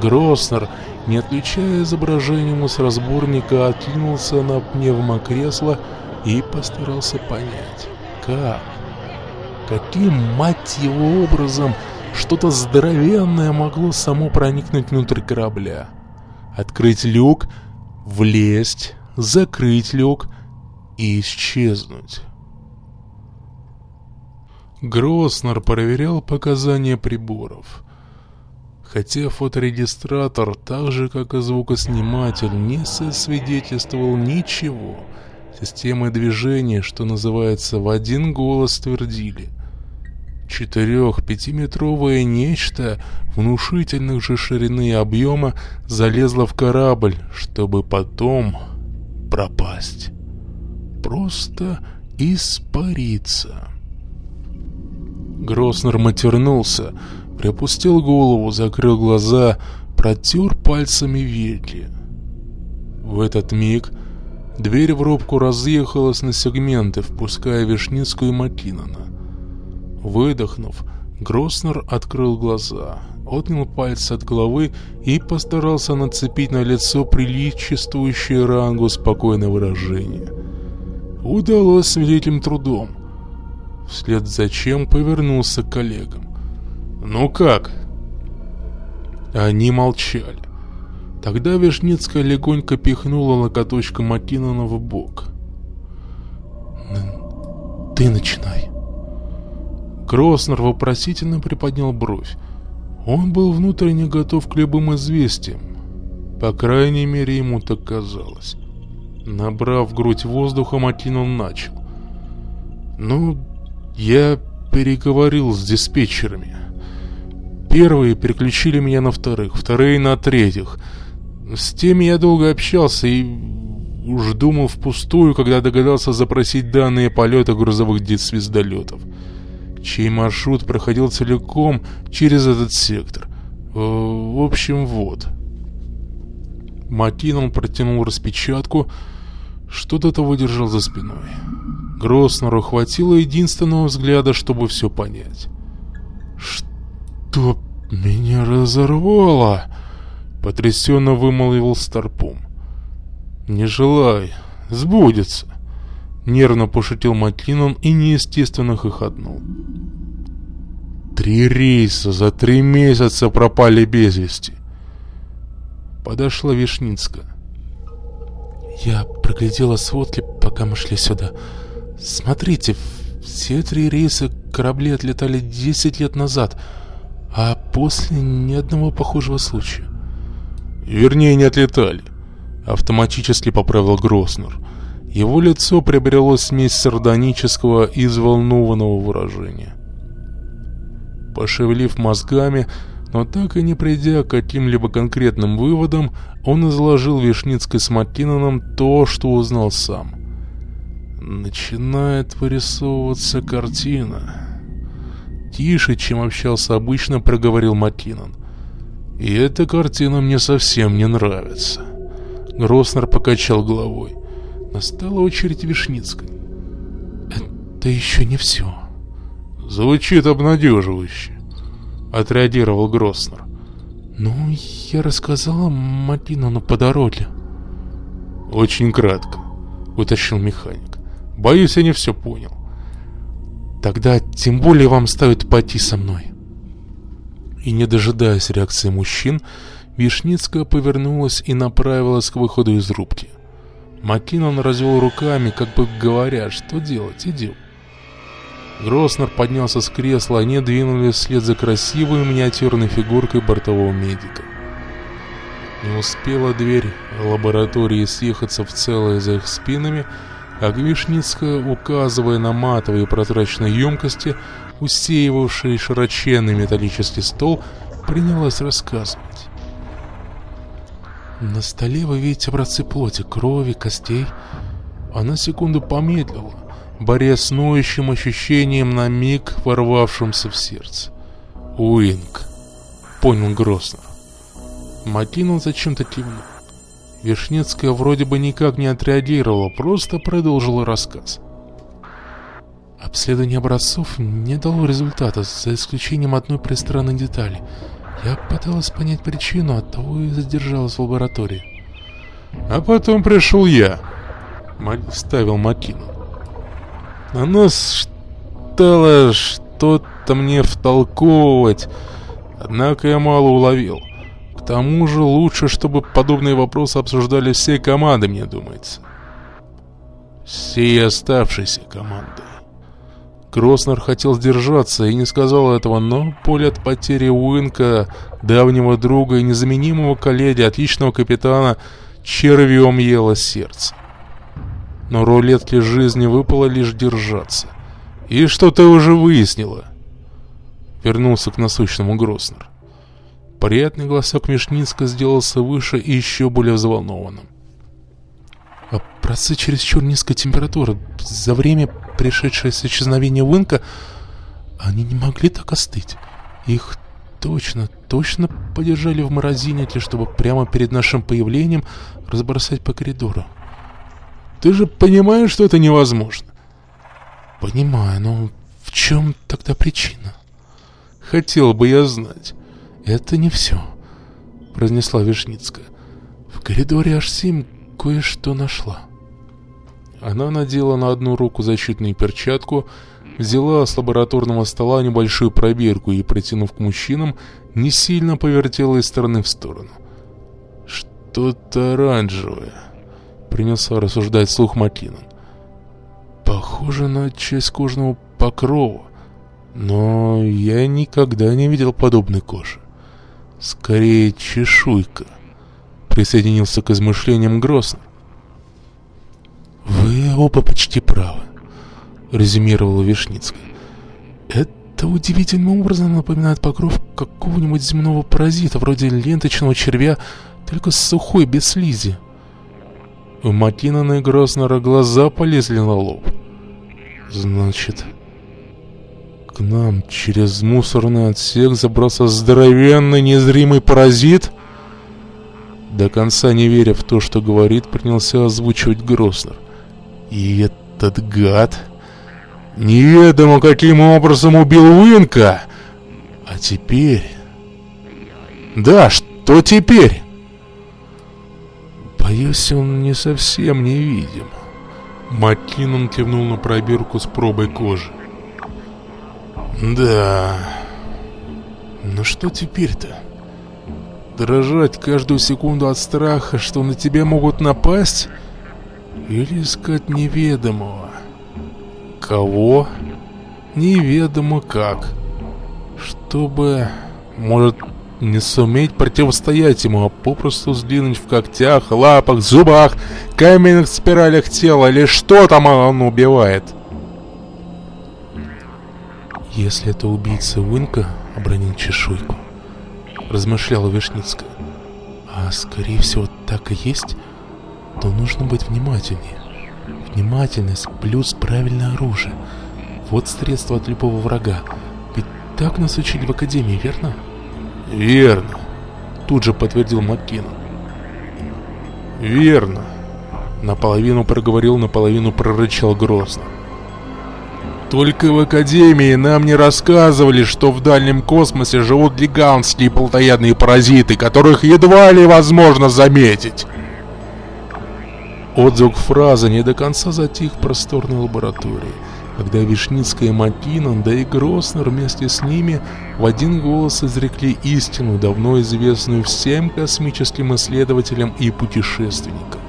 [0.00, 0.68] Гроснер
[1.08, 5.80] не отключая изображение мусоросборника, откинулся на пневмокресло
[6.24, 7.88] и постарался понять,
[8.24, 8.60] как,
[9.68, 11.74] каким, мать его, образом
[12.14, 15.88] что-то здоровенное могло само проникнуть внутрь корабля.
[16.56, 17.48] Открыть люк,
[18.06, 20.28] влезть, закрыть люк
[20.96, 22.20] и исчезнуть.
[24.82, 27.84] Гроснер проверял показания приборов—
[28.92, 34.96] хотя фоторегистратор, так же как и звукосниматель, не сосвидетельствовал ничего.
[35.58, 39.48] Системы движения, что называется, в один голос твердили.
[40.48, 43.00] Четырех-пятиметровое нечто
[43.36, 45.54] внушительных же ширины и объема
[45.86, 48.56] залезло в корабль, чтобы потом
[49.30, 50.10] пропасть.
[51.04, 51.78] Просто
[52.18, 53.69] испариться.
[55.40, 56.92] Гроснер матернулся,
[57.40, 59.56] Приопустил голову, закрыл глаза,
[59.96, 61.88] протер пальцами веки.
[63.02, 63.90] В этот миг
[64.58, 69.06] дверь в рубку разъехалась на сегменты, впуская Вишницкую и Макинона.
[70.02, 70.84] Выдохнув,
[71.18, 74.72] Гроснер открыл глаза, отнял пальцы от головы
[75.02, 80.30] и постарался нацепить на лицо приличествующее рангу спокойное выражение.
[81.24, 82.99] Удалось с великим трудом.
[83.90, 86.22] Вслед за чем повернулся к коллегам.
[87.04, 87.72] «Ну как?»
[89.34, 90.38] Они молчали.
[91.22, 95.24] Тогда Вишницкая легонько пихнула локоточком Макинона в бок.
[97.96, 98.70] «Ты начинай».
[100.06, 102.36] Гроснер вопросительно приподнял бровь.
[103.06, 105.60] Он был внутренне готов к любым известиям.
[106.40, 108.56] По крайней мере, ему так казалось.
[109.26, 111.72] Набрав грудь воздуха, Макинон начал.
[112.98, 113.36] «Ну,
[114.00, 114.38] я
[114.72, 116.60] переговорил с диспетчерами».
[117.70, 120.76] Первые переключили меня на вторых, вторые на третьих.
[121.54, 123.24] С теми я долго общался и
[124.04, 129.00] уж думал впустую, когда догадался запросить данные полета грузовых звездолетов,
[129.84, 133.28] чей маршрут проходил целиком через этот сектор.
[133.72, 135.28] Э, в общем, вот.
[136.88, 138.90] Макинон протянул распечатку,
[139.70, 141.30] что-то выдержал за спиной.
[141.98, 145.48] Гроснеру хватило единственного взгляда, чтобы все понять.
[146.36, 146.70] Что?
[147.30, 147.56] «Что
[147.92, 149.66] меня разорвало?»—
[150.42, 152.38] потрясенно вымолвил Старпом.
[153.46, 154.32] «Не желай,
[154.68, 155.46] сбудется!»—
[156.26, 159.40] нервно пошутил Маклинон и неестественно хохотнул.
[161.14, 164.54] «Три рейса за три месяца пропали без вести!»
[166.04, 167.29] Подошла Вишницкая.
[168.84, 171.32] «Я проглядела сводки, пока мы шли сюда.
[171.98, 172.76] Смотрите,
[173.22, 176.56] все три рейса корабли отлетали десять лет назад—
[177.34, 179.84] а после ни одного похожего случая.
[180.84, 182.02] Вернее, не отлетали.
[182.66, 184.58] Автоматически поправил Гроснер.
[185.08, 189.74] Его лицо приобрело смесь сардонического и взволнованного выражения.
[191.34, 192.66] Пошевелив мозгами,
[193.12, 196.12] но так и не придя к каким-либо конкретным выводам,
[196.44, 200.14] он изложил Вишницкой с Маккиноном то, что узнал сам.
[201.20, 204.60] Начинает вырисовываться картина.
[205.52, 208.36] Тише, чем общался обычно, проговорил Маккинон.
[209.18, 211.84] И эта картина мне совсем не нравится.
[212.56, 214.14] Гроснер покачал головой.
[214.72, 216.28] Настала очередь Вишницкой.
[217.76, 218.72] Это еще не все.
[219.68, 221.39] Звучит обнадеживающе.
[222.12, 223.44] Отреагировал Гроснер.
[224.18, 224.34] Ну,
[224.92, 227.28] я рассказала Маккинону по дороге.
[228.52, 229.38] Очень кратко,
[229.96, 230.98] уточнил механик.
[231.38, 232.52] Боюсь, я не все понял.
[233.82, 236.32] Тогда тем более вам стоит пойти со мной.
[237.64, 239.40] И не дожидаясь реакции мужчин,
[239.96, 243.28] Вишницкая повернулась и направилась к выходу из рубки.
[244.02, 247.54] Маккинон развел руками, как бы говоря, что делать, идем.
[248.84, 254.42] Гроснер поднялся с кресла, они двинулись вслед за красивой миниатюрной фигуркой бортового медика.
[255.84, 256.86] Не успела дверь
[257.22, 260.06] лаборатории съехаться в целое за их спинами,
[260.60, 264.34] как Вишницкая, указывая на матовые прозрачные емкости,
[264.80, 267.62] усеивавшие широченный металлический стол,
[268.06, 269.48] принялась рассказывать.
[271.40, 274.26] На столе вы видите образцы плоти, крови, костей.
[275.14, 276.52] Она секунду помедлила,
[277.00, 277.50] борясь с
[278.10, 281.10] ощущением на миг ворвавшимся в сердце.
[281.78, 282.42] Уинг.
[283.22, 284.02] Понял Гроснер.
[285.06, 286.42] Макинул зачем-то кивнул.
[287.22, 291.40] Вишнецкая вроде бы никак не отреагировала, просто продолжила рассказ.
[293.00, 297.62] Обследование образцов не дало результата, за исключением одной пристранной детали.
[298.24, 301.62] Я пыталась понять причину, от того и задержалась в лаборатории.
[302.70, 304.00] А потом пришел я,
[305.10, 306.19] вставил Макину.
[307.32, 311.88] Она стала что-то мне втолковывать,
[312.58, 314.00] однако я мало уловил.
[314.56, 319.00] К тому же лучше, чтобы подобные вопросы обсуждали все команды, мне думается.
[320.44, 322.42] Все оставшиеся команды.
[323.50, 328.12] Кроснер хотел сдержаться и не сказал этого, но поле от потери Уинка,
[328.42, 331.76] давнего друга и незаменимого коллеги, отличного капитана,
[332.22, 333.94] червем ело сердце.
[335.10, 337.66] Но рулетке жизни выпало лишь держаться.
[338.28, 339.86] И что ты уже выяснила?
[341.02, 342.68] Вернулся к насущному Гроснер.
[343.60, 347.44] Приятный голосок Мишницка сделался выше и еще более взволнованным.
[348.90, 350.98] А Образцы чересчур низкой температуры.
[351.20, 351.86] За время,
[352.18, 353.80] пришедшее с исчезновения Уинка,
[354.76, 356.16] они не могли так остыть.
[356.66, 356.96] Их
[357.38, 361.84] точно, точно подержали в морозильнике, чтобы прямо перед нашим появлением
[362.26, 363.44] разбросать по коридору.
[364.60, 366.48] Ты же понимаешь, что это невозможно?
[367.60, 368.50] Понимаю, но
[368.82, 370.34] в чем тогда причина?
[371.20, 372.54] Хотел бы я знать.
[373.04, 373.80] «Это не все»,—
[374.74, 375.86] произнесла Вишницкая.
[376.52, 377.64] «В коридоре H7
[377.98, 379.00] кое-что нашла».
[380.20, 382.86] Она надела на одну руку защитную перчатку,
[383.38, 387.36] взяла с лабораторного стола небольшую пробирку и, протянув к мужчинам,
[387.74, 389.90] не сильно повертела из стороны в сторону.
[390.86, 392.74] «Что-то оранжевое»,—
[393.50, 395.20] принялся рассуждать слух Макинон.
[396.44, 399.02] «Похоже на часть кожного покрова,
[399.74, 402.80] но я никогда не видел подобной кожи.
[403.60, 405.26] Скорее, чешуйка.
[406.08, 408.00] Присоединился к измышлениям Гроссner.
[409.84, 411.42] «Вы оба почти правы»,—
[412.32, 413.60] резюмировала Вишницкая.
[414.48, 420.18] «Это удивительным образом напоминает покров какого-нибудь земного паразита, вроде ленточного червя,
[420.68, 422.16] только сухой, без слизи».
[423.42, 426.22] У Макинона и Гроснера глаза полезли на лоб.
[427.30, 428.04] «Значит,
[429.60, 434.52] к нам через мусорный отсек забрался здоровенный незримый паразит?
[435.90, 439.56] До конца не веря в то, что говорит, принялся озвучивать Гроснер.
[440.30, 441.78] И этот гад
[442.76, 445.62] неведомо каким образом убил Уинка.
[446.46, 447.24] А теперь...
[448.76, 450.22] Да, что теперь?
[452.30, 454.46] Боюсь, он не совсем невидим.
[455.32, 458.12] Маккинон кивнул на пробирку с пробой кожи.
[459.82, 460.56] Да.
[462.04, 463.18] Ну что теперь-то?
[464.38, 468.28] Дрожать каждую секунду от страха, что на тебя могут напасть?
[469.28, 471.10] Или искать неведомого?
[472.20, 472.86] Кого?
[473.74, 475.08] Неведомо как.
[476.00, 476.86] Чтобы,
[477.36, 477.74] может,
[478.20, 482.94] не суметь противостоять ему, а попросту сдвинуть в когтях, лапах, зубах,
[483.36, 486.64] каменных спиралях тела, или что там он убивает?—
[489.52, 492.36] «Если это убийца Уинка,— обронил чешуйку,—
[493.30, 494.48] размышляла Вишницкая,
[495.34, 497.16] а скорее всего так и есть,
[498.00, 499.40] то нужно быть внимательнее.
[500.14, 502.32] Внимательность плюс правильное оружие.
[503.10, 504.62] Вот средство от любого врага.
[505.16, 507.14] Ведь так нас учили в Академии, верно?
[507.90, 508.58] Верно,
[509.26, 510.54] тут же подтвердил Маккинон.
[512.20, 512.82] Верно.
[513.62, 516.44] Наполовину проговорил, наполовину прорычал грозно.
[517.90, 524.62] Только в Академии нам не рассказывали, что в дальнем космосе живут гигантские плотоядные паразиты, которых
[524.62, 526.66] едва ли возможно заметить.
[528.54, 531.94] Отзвук фразы не до конца затих в просторной лаборатории,
[532.40, 535.78] когда Вишницкая и Макинон, да и Гроснер вместе с ними
[536.18, 542.62] в один голос изрекли истину, давно известную всем космическим исследователям и путешественникам.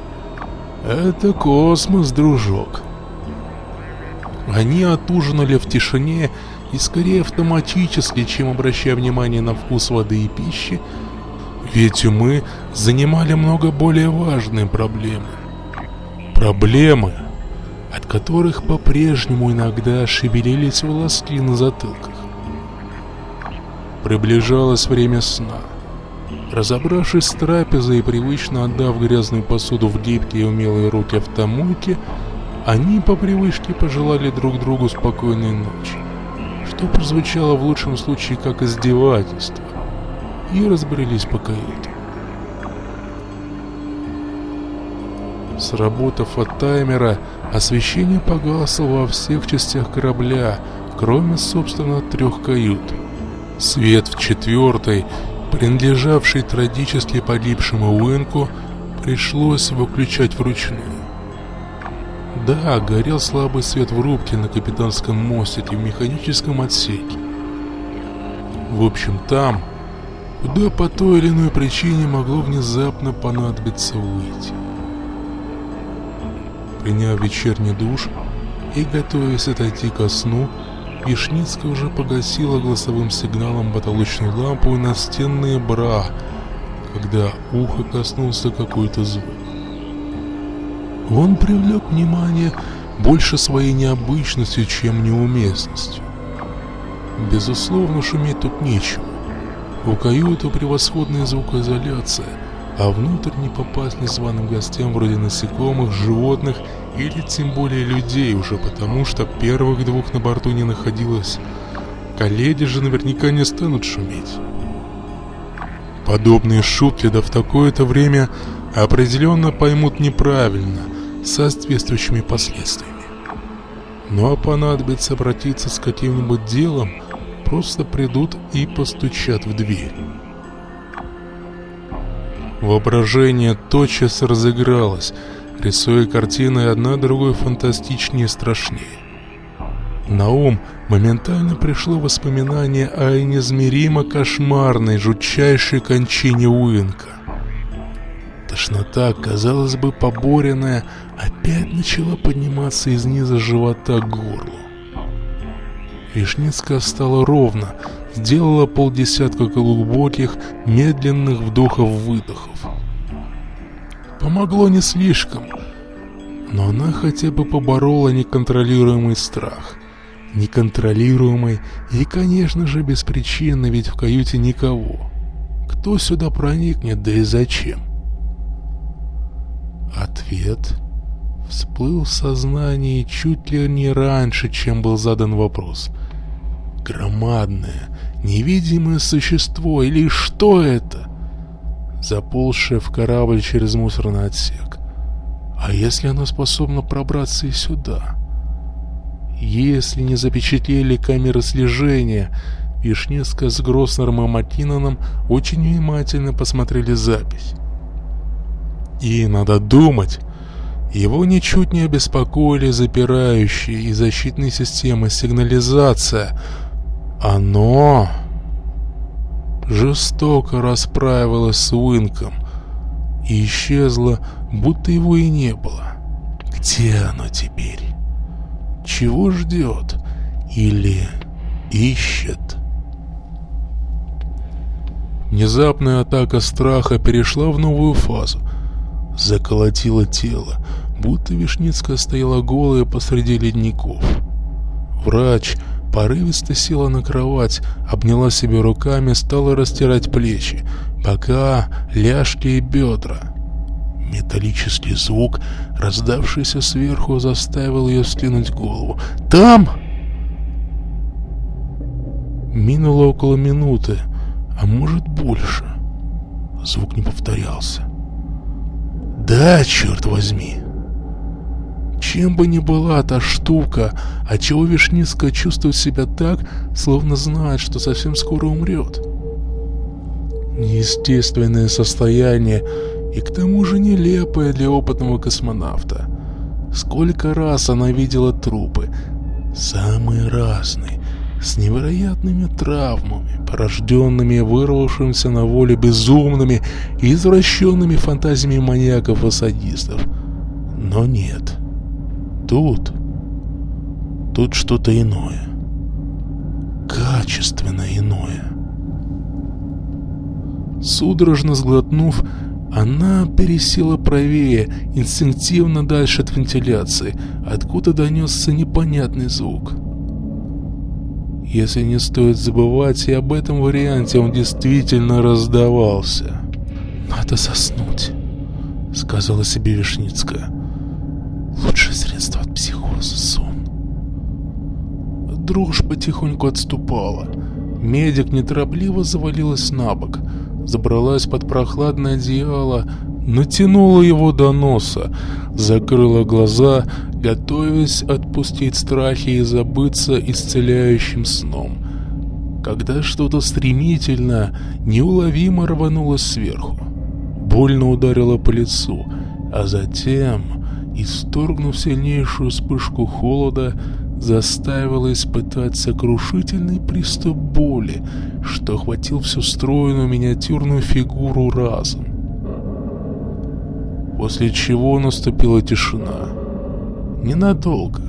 [0.86, 2.82] «Это космос, дружок».
[4.54, 6.30] Они отужинали в тишине
[6.74, 10.82] и скорее автоматически, чем обращая внимание на вкус воды и пищи,
[11.74, 12.44] Ведь мы
[12.74, 15.30] занимали много более важные проблемы.
[16.36, 17.14] Проблемы,
[17.94, 22.16] от которых по-прежнему иногда шевелились волоски на затылках.
[24.04, 25.60] Приближалось время сна.
[26.52, 31.98] Разобравшись с трапезой и привычно отдав грязную посуду в гибкие и умелые руки автомойки,
[32.66, 35.98] они по привычке пожелали друг другу спокойной ночи,
[36.68, 39.64] что прозвучало в лучшем случае как издевательство,
[40.54, 42.01] и разбрелись по каютам.
[45.62, 47.20] Сработав от таймера,
[47.54, 50.60] освещение погасло во всех частях корабля,
[50.98, 52.82] кроме, собственно, трех кают.
[53.60, 55.06] Свет в четвертой,
[55.52, 58.50] принадлежавший трагически погибшему Уэнку,
[59.04, 60.82] пришлось выключать вручную.
[62.48, 67.20] Да, горел слабый свет в рубке на капитанском мостике в механическом отсеке.
[68.72, 69.62] В общем, там,
[70.42, 74.61] куда по той или иной причине могло внезапно понадобиться выйти.
[76.82, 78.08] Приняв вечерний душ
[78.76, 80.50] и готовясь отойти ко сну,
[81.06, 86.06] Вишницкая уже погасила голосовым сигналом потолочную лампу и настенные бра,
[86.94, 89.26] когда ухо коснулся какой-то звук.
[91.12, 92.52] Он привлек внимание
[93.00, 96.04] больше своей необычностью, чем неуместностью.
[97.32, 99.04] Безусловно, шуметь тут нечего.
[99.86, 102.28] У каюты превосходная звукоизоляция,
[102.78, 106.58] а внутрь не попасть незваным гостям вроде насекомых, животных
[106.98, 111.40] или тем более людей уже потому, что первых двух на борту не находилось.
[112.18, 114.38] Коллеги же наверняка не станут шуметь.
[116.06, 118.30] Подобные шутки да в такое-то время
[118.76, 120.82] определенно поймут неправильно,
[121.24, 122.92] с соответствующими последствиями.
[124.10, 126.90] Ну а понадобится обратиться с каким-нибудь делом,
[127.46, 129.94] просто придут и постучат в дверь.
[132.62, 135.14] Воображение тотчас разыгралось,
[135.60, 139.00] рисуя картины одна другой фантастичнее и страшнее.
[140.08, 147.08] На ум моментально пришло воспоминание о неизмеримо кошмарной, жутчайшей кончине Уинка.
[148.48, 150.84] Тошнота, казалось бы, поборенная,
[151.18, 154.52] опять начала подниматься из низа живота к горлу.
[156.14, 157.74] Вишницкая стала ровно,
[158.16, 160.36] сделала полдесятка глубоких,
[160.66, 162.68] медленных вдохов-выдохов.
[164.20, 165.44] Помогло не слишком,
[166.52, 169.76] но она хотя бы поборола неконтролируемый страх.
[170.34, 171.60] Неконтролируемый
[171.92, 175.12] и, конечно же, беспричинно, ведь в каюте никого.
[175.70, 177.82] Кто сюда проникнет, да и зачем?
[179.96, 180.76] Ответ
[181.50, 185.90] всплыл в сознании чуть ли не раньше, чем был задан вопрос.
[186.84, 187.90] Громадное,
[188.24, 191.08] невидимое существо или что это?
[192.02, 194.80] Заползшее в корабль через мусорный отсек.
[195.58, 198.16] А если оно способно пробраться и сюда?
[199.40, 202.36] Если не запечатлели камеры слежения,
[202.84, 204.98] Вишневска с Гроснером и Маккиноном
[205.30, 207.54] очень внимательно посмотрели запись.
[209.02, 210.20] И, надо думать,
[210.94, 216.40] его ничуть не обеспокоили запирающие и защитные системы сигнализация.
[217.22, 218.10] Оно
[219.68, 222.34] жестоко расправилось с Уинком
[223.28, 224.20] и исчезло
[224.52, 225.94] будто его и не было.
[226.58, 227.82] Где оно теперь?
[228.86, 229.98] Чего ждет?
[230.56, 231.08] Или
[231.72, 232.58] ищет?
[235.30, 238.40] Внезапная атака страха перешла в новую фазу.
[239.18, 240.56] Заколотило тело,
[241.00, 244.04] будто Вишницкая стояла голая посреди ледников.
[245.06, 245.56] Врач
[245.92, 250.64] порывисто села на кровать, обняла себя руками, стала растирать плечи,
[251.04, 253.34] бока, ляжки и бедра.
[254.12, 255.40] Металлический звук,
[255.78, 259.00] раздавшийся сверху, заставил ее скинуть голову.
[259.30, 259.70] «Там!»
[262.54, 263.98] Минуло около минуты,
[264.62, 265.64] а может больше.
[266.66, 267.84] Звук не повторялся.
[269.26, 270.61] «Да, черт возьми!»
[272.02, 273.94] Чем бы ни была та штука,
[274.28, 276.40] отчего Вишниска чувствует себя так,
[276.76, 279.00] словно знает, что совсем скоро умрет.
[280.58, 282.64] Неестественное состояние
[283.14, 286.08] и к тому же нелепая для опытного космонавта.
[286.74, 288.90] Сколько раз она видела трупы,
[289.56, 291.00] самые разные,
[291.40, 296.62] с невероятными травмами, порожденными вырвавшимся на воле безумными
[297.00, 300.02] и извращенными фантазиями маньяков и садистов.
[300.78, 301.61] Но нет.
[302.52, 302.92] Тут...
[304.36, 305.48] Тут что-то иное.
[306.90, 308.44] Качественно иное.
[310.82, 312.22] Судорожно сглотнув,
[312.74, 319.72] она пересела правее, инстинктивно дальше от вентиляции, откуда донесся непонятный звук.
[321.46, 326.42] Если не стоит забывать, и об этом варианте он действительно раздавался.
[327.10, 328.12] «Надо заснуть»,—
[328.94, 330.61] сказала себе Вишницкая.
[331.64, 333.66] «Лучшее средство от психоза— сон».
[335.38, 337.28] Дрожь потихоньку отступала.
[337.82, 340.20] Медик неторопливо завалилась на бок—
[340.66, 342.86] забралась под прохладное одеяло,
[343.26, 345.14] натянула его до носа,
[345.54, 351.78] закрыла глаза, готовясь отпустить страхи и забыться исцеляющим сном.
[352.64, 356.78] Когда что-то стремительно, неуловимо рванулось сверху,
[357.40, 359.06] больно ударило по лицу,
[359.52, 360.61] а затем,
[360.96, 363.74] исторгнув сильнейшую вспышку холода,
[364.20, 368.04] заставило испытать сокрушительный приступ боли,
[368.44, 372.06] что охватил всю стройную миниатюрную фигуру разом.
[374.18, 376.30] После чего наступила тишина.
[377.24, 378.02] Ненадолго.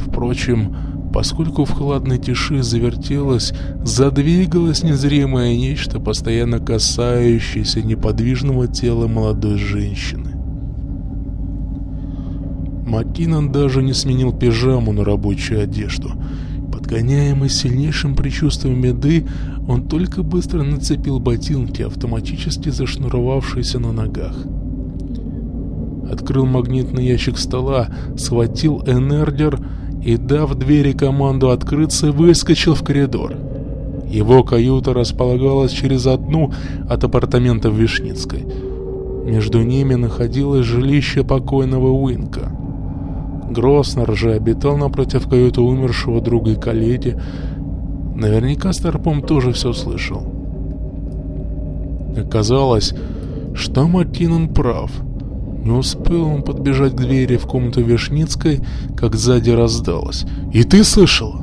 [0.00, 0.74] Впрочем,
[1.12, 3.52] поскольку в холодной тиши завертелось,
[3.84, 10.31] задвигалось незримое нечто, постоянно касающееся неподвижного тела молодой женщины.
[12.86, 16.10] Маккинон даже не сменил пижаму на рабочую одежду.
[16.72, 19.26] Подгоняемый сильнейшим предчувствием беды,
[19.68, 24.36] он только быстро нацепил ботинки, автоматически зашнуровавшиеся на ногах.
[26.10, 29.58] Открыл магнитный ящик стола, схватил энердер
[30.04, 33.34] и, дав двери команду открыться, выскочил в коридор.
[34.08, 36.52] Его каюта располагалась через одну
[36.88, 38.44] от апартаментов Вишницкой.
[39.24, 42.50] Между ними находилось жилище покойного Уинка.
[43.52, 47.20] Гроснер же обитал напротив каюты умершего друга и коллеги.
[48.14, 50.22] Наверняка Старпом тоже все слышал.
[52.16, 52.94] Оказалось,
[53.54, 54.90] что Мартинон прав.
[55.64, 58.60] Не успел он подбежать к двери в комнату Вишницкой,
[58.96, 60.24] как сзади раздалось.
[60.52, 61.34] «И ты слышал?»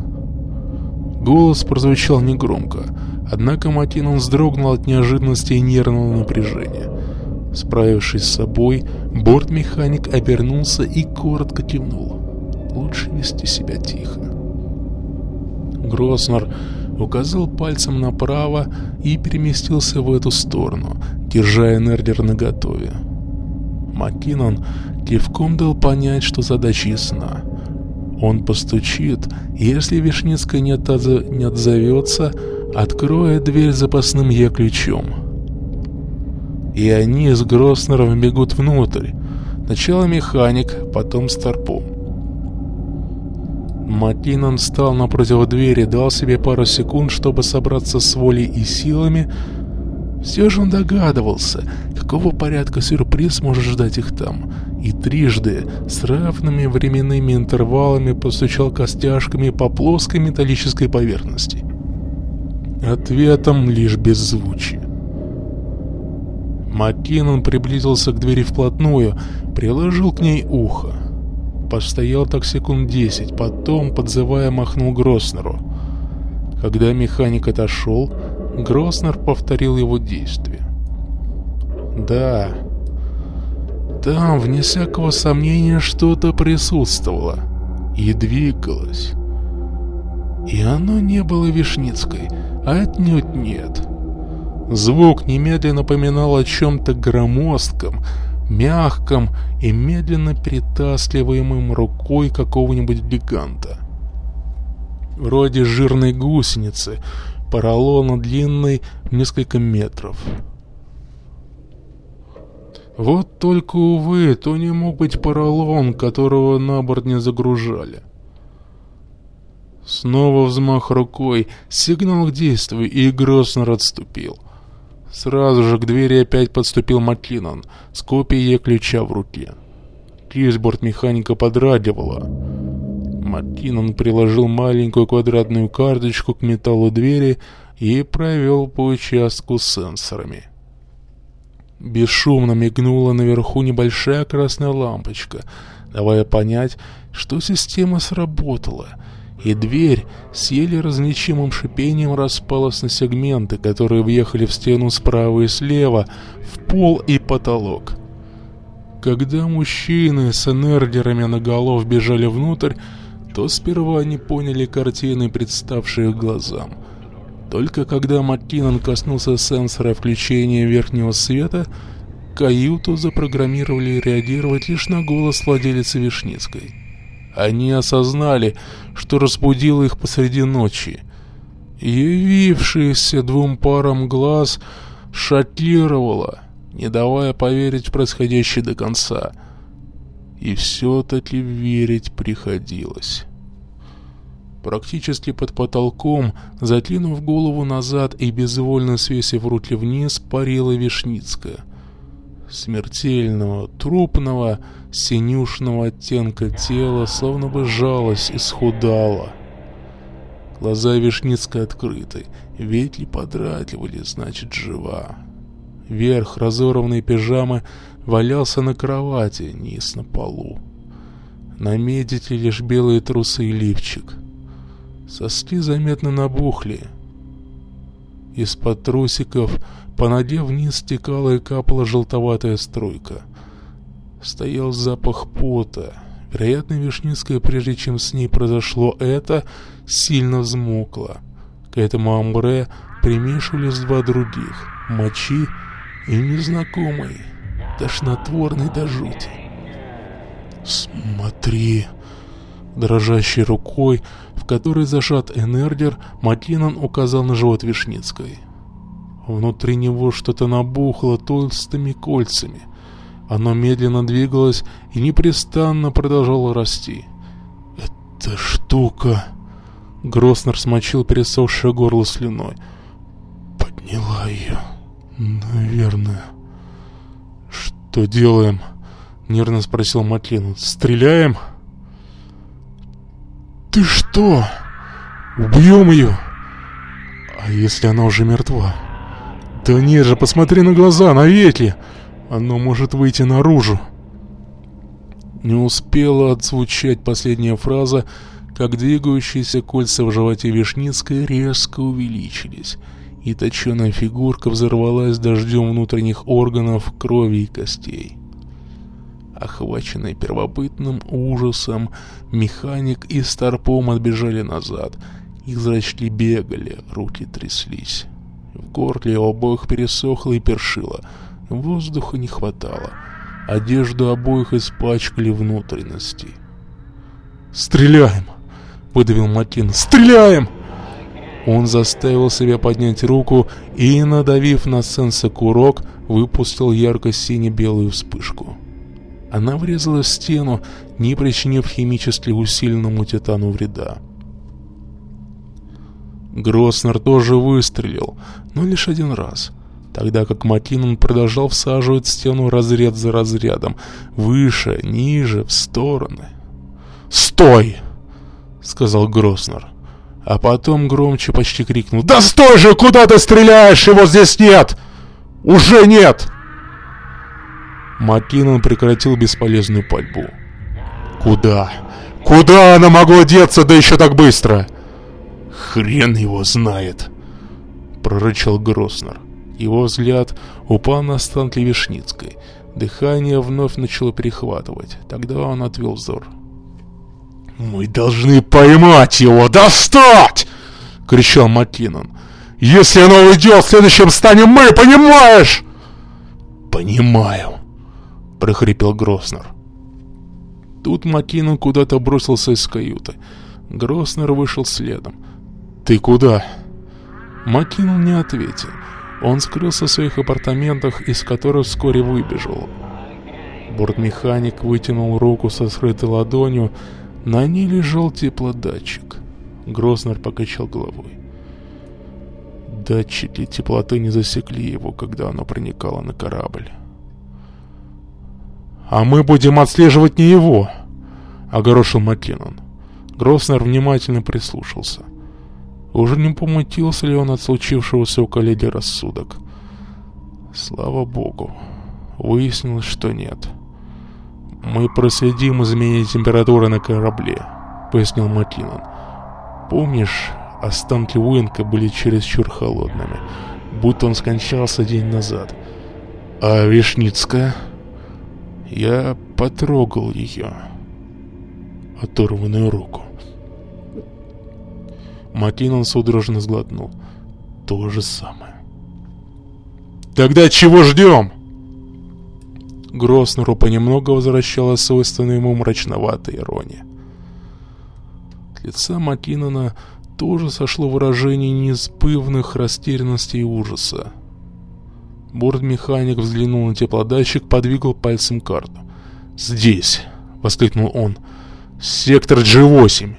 [1.22, 2.80] Голос прозвучал негромко,
[3.32, 6.90] однако Матинон вздрогнул от неожиданности и нервного напряжения.
[7.54, 12.20] Справившись с собой, бортмеханик обернулся и коротко кивнул.
[12.72, 14.20] Лучше вести себя тихо.
[15.84, 16.54] Гроснер
[16.98, 18.68] указал пальцем направо
[19.04, 20.98] и переместился в эту сторону,
[21.28, 22.92] держа Энердер наготове.
[23.94, 24.64] Маккинон
[25.08, 27.42] кивком дал понять, что задача ясна.
[28.22, 31.24] Он постучит, если Вишницкая не, отоза...
[31.24, 32.32] не отзовется,
[32.76, 35.29] откроет дверь запасным Е-ключом
[36.74, 39.12] и они с Гроснером бегут внутрь.
[39.66, 41.84] Сначала механик, потом Старпом.
[43.90, 49.32] Маккинон встал напротив двери, дал себе пару секунд, чтобы собраться с волей и силами.
[50.24, 51.64] Все же он догадывался,
[51.96, 54.52] какого порядка сюрприз может ждать их там.
[54.82, 61.66] И трижды, с равными временными интервалами, постучал костяшками по плоской металлической поверхности.
[62.86, 64.89] Ответом лишь беззвучие.
[66.72, 69.16] Маккинон приблизился к двери вплотную,
[69.56, 70.94] приложил к ней ухо.
[71.70, 75.60] Постоял так секунд десять, потом, подзывая, махнул Гроснеру.
[76.62, 78.12] Когда механик отошел,
[78.58, 80.62] Гроснер повторил его действие.
[82.08, 82.50] Да,
[84.04, 87.40] там, вне всякого сомнения, что-то присутствовало
[87.98, 89.14] и двигалось.
[90.48, 92.30] И оно не было Вишницкой,
[92.66, 93.89] а отнюдь нет.
[94.72, 98.04] Звук немедленно напоминал о чем-то громоздком,
[98.50, 99.30] мягком
[99.62, 103.80] и медленно перетаскиваемым рукой какого-нибудь гиганта.
[105.18, 107.00] Вроде жирной гусеницы,
[107.52, 110.24] поролона длинной несколько метров.
[112.96, 118.04] Вот только, увы, то не мог быть поролон, которого на борт не загружали.
[119.84, 124.38] Снова взмах рукой, сигнал к действию, и Гроснер отступил.
[125.12, 129.54] Сразу же к двери опять подступил Маклинон с копией ключа в руке.
[130.30, 132.26] Кишборд механика подрагивала.
[133.24, 137.40] Маклинон приложил маленькую квадратную карточку к металлу двери
[137.80, 140.44] и провел по участку с сенсорами.
[141.80, 145.44] Бесшумно мигнула наверху небольшая красная лампочка,
[145.92, 146.78] давая понять,
[147.12, 148.90] что система сработала—
[149.44, 155.48] и дверь с еле различимым шипением распалась на сегменты, которые въехали в стену справа и
[155.48, 156.08] слева,
[156.54, 157.94] в пол и потолок.
[159.02, 162.74] Когда мужчины с энергерами наголов бежали внутрь,
[163.34, 166.74] то сперва не поняли картины, представшие глазам.
[167.50, 171.66] Только когда Мартинан коснулся сенсора включения верхнего света,
[172.36, 176.79] каюту запрограммировали реагировать лишь на голос владелицы Вишницкой.
[177.40, 178.58] Они осознали,
[178.96, 181.00] что разбудило их посреди ночи.
[181.80, 184.60] Явившаяся двум парам глаз
[185.14, 186.40] шокировала,
[186.74, 189.32] не давая поверить в происходящее до конца.
[190.42, 193.24] И все-таки верить приходилось.
[194.62, 201.64] Практически под потолком, заклинув голову назад и безвольно свесив руки вниз, парила Вишницкая.
[202.50, 204.60] Смертельного, трупного,
[204.92, 209.30] синюшного оттенка тела словно бы жалось и схудало.
[210.60, 212.26] Глаза Вишницкой открыты,
[212.58, 215.16] ветли подрагивали, значит, жива.
[215.88, 217.64] Верх разорванной пижамы
[218.06, 220.60] валялся на кровати, низ на полу.
[221.58, 224.16] На медите лишь белые трусы и лифчик.
[225.08, 226.82] Соски заметно набухли.
[228.40, 229.60] Из-под трусиков
[229.98, 233.24] по ноге вниз стекала и капала желтоватая струйка.
[234.24, 235.94] Стоял запах пота.
[236.32, 239.44] Вероятно, Вишницкая, прежде чем с ней произошло это,
[239.86, 241.18] сильно взмокла.
[241.74, 242.70] К этому амбре
[243.04, 245.46] примешивались два других— мочи
[246.08, 247.18] и незнакомый,
[247.78, 249.30] тошнотворный до жути.
[250.64, 251.88] «Смотри!»
[252.78, 254.02] Дрожащей рукой,
[254.50, 258.40] которой зажат энергер, Маклинан указал на живот Вишницкой.
[259.28, 262.64] Внутри него что-то набухло толстыми кольцами.
[263.30, 267.06] Оно медленно двигалось и непрестанно продолжало расти.
[267.78, 269.26] «Эта штука...»
[270.02, 272.56] Гроснер смочил пересохшее горло слюной.
[273.60, 274.58] «Подняла ее,
[275.20, 276.24] наверное».
[277.52, 278.62] «Что делаем?»—
[279.28, 280.56] нервно спросил Маклин.
[280.58, 281.38] «Стреляем?»
[283.72, 284.46] «Ты что?
[285.38, 286.18] Убьем ее?»
[287.40, 288.76] «А если она уже мертва?»
[289.64, 291.76] «Да нет же, посмотри на глаза, на ветли!
[292.30, 293.80] Оно может выйти наружу!»
[295.44, 298.06] Не успела отзвучать последняя фраза,
[298.56, 302.78] как двигающиеся кольца в животе Вишницкой резко увеличились,
[303.24, 308.19] и точеная фигурка взорвалась дождем внутренних органов, крови и костей.
[309.40, 311.92] Охваченный первобытным ужасом,
[312.32, 314.98] механик и старпом отбежали назад.
[315.46, 318.06] Их зрачки бегали, руки тряслись.
[318.54, 321.02] В горле у обоих пересохло и першило.
[321.50, 322.92] Воздуха не хватало.
[323.48, 326.28] Одежду обоих испачкали внутренности.
[327.54, 328.26] «Стреляем!»—
[328.94, 329.72] выдавил Матин.
[329.74, 330.50] «Стреляем!»
[331.48, 338.58] Он заставил себя поднять руку и, надавив на сенса курок, выпустил ярко-сине-белую вспышку.
[339.32, 340.62] Она врезалась в стену,
[340.98, 344.00] не причинив химически усиленному титану вреда.
[346.34, 348.18] Гроснер тоже выстрелил,
[348.56, 349.52] но лишь один раз,
[349.94, 353.76] тогда как Макинон продолжал всаживать стену разряд за разрядом,
[354.16, 356.30] выше, ниже, в стороны.
[357.10, 357.78] «Стой!»—
[358.62, 359.68] сказал Гроснер.
[360.26, 362.04] А потом громче почти крикнул.
[362.04, 362.76] «Да стой же!
[362.76, 363.88] Куда ты стреляешь?
[363.88, 364.78] Его здесь нет!
[365.44, 366.30] Уже нет!»
[368.00, 370.26] Маккинон прекратил бесполезную пальбу.
[371.22, 371.72] «Куда?
[372.24, 374.68] Куда она могла деться, да еще так быстро?»
[375.52, 377.10] «Хрен его знает!»—
[378.04, 379.20] прорычал Гроснер.
[379.58, 380.38] Его взгляд
[380.68, 382.38] упал на останки Вишницкой.
[382.76, 384.98] Дыхание вновь начало перехватывать.
[385.10, 386.26] Тогда он отвел взор.
[387.58, 389.50] «Мы должны поймать его!
[389.50, 390.48] Достать!»—
[391.10, 392.12] кричал Маккинон.
[392.60, 395.64] «Если оно уйдет, следующим станем мы, понимаешь?»
[396.72, 397.56] «Понимаю»,—
[398.40, 399.48] прохрипел Гроснер.
[400.84, 403.16] Тут Маккинон куда-то бросился из каюты.
[403.70, 405.16] Гроснер вышел следом.
[405.86, 406.44] «Ты куда?»
[407.46, 408.70] Маккинон не ответил.
[409.22, 412.70] Он скрылся в своих апартаментах, из которых вскоре выбежал.
[413.78, 416.72] Бортмеханик вытянул руку со скрытой ладонью.
[417.26, 419.18] На ней лежал теплодатчик.
[419.66, 421.18] Грознер покачал головой.
[422.88, 426.70] Датчики теплоты не засекли его, когда оно проникало на корабль.
[428.90, 430.68] «А мы будем отслеживать не его!»—
[431.52, 432.60] огорошил Маккинон.
[433.16, 435.04] Гроснер внимательно прислушался.
[435.94, 439.38] Уже не помутился ли он от случившегося у коллеги рассудок?
[440.54, 441.52] Слава богу,
[442.18, 443.50] выяснилось, что нет.
[444.64, 447.42] «Мы проследим изменение температуры на корабле»,—
[447.92, 448.82] пояснил Маккинон.
[449.70, 450.32] «Помнишь,
[450.62, 453.20] останки Уинка были чересчур холодными,
[453.82, 455.56] будто он скончался день назад.
[456.42, 457.56] А Вишницкая?»
[458.70, 460.54] Я потрогал ее.
[462.02, 463.02] Оторванную руку.
[465.34, 466.92] Маккинон судорожно сглотнул.
[467.66, 468.56] то же самое.
[470.16, 471.32] «Тогда чего ждем?»
[472.92, 476.84] Гроснеру понемногу возвращалась свойственная ему мрачноватая ирония.
[478.58, 479.76] С лица Маккинона
[480.18, 484.12] тоже сошло выражение неизбывных растерянности и ужаса.
[485.34, 488.80] Бортмеханик взглянул на теплодатчик, подвигал пальцем карту.
[489.38, 490.02] «Здесь!»—
[490.42, 491.18] воскликнул он.
[491.80, 493.16] «Сектор G8!»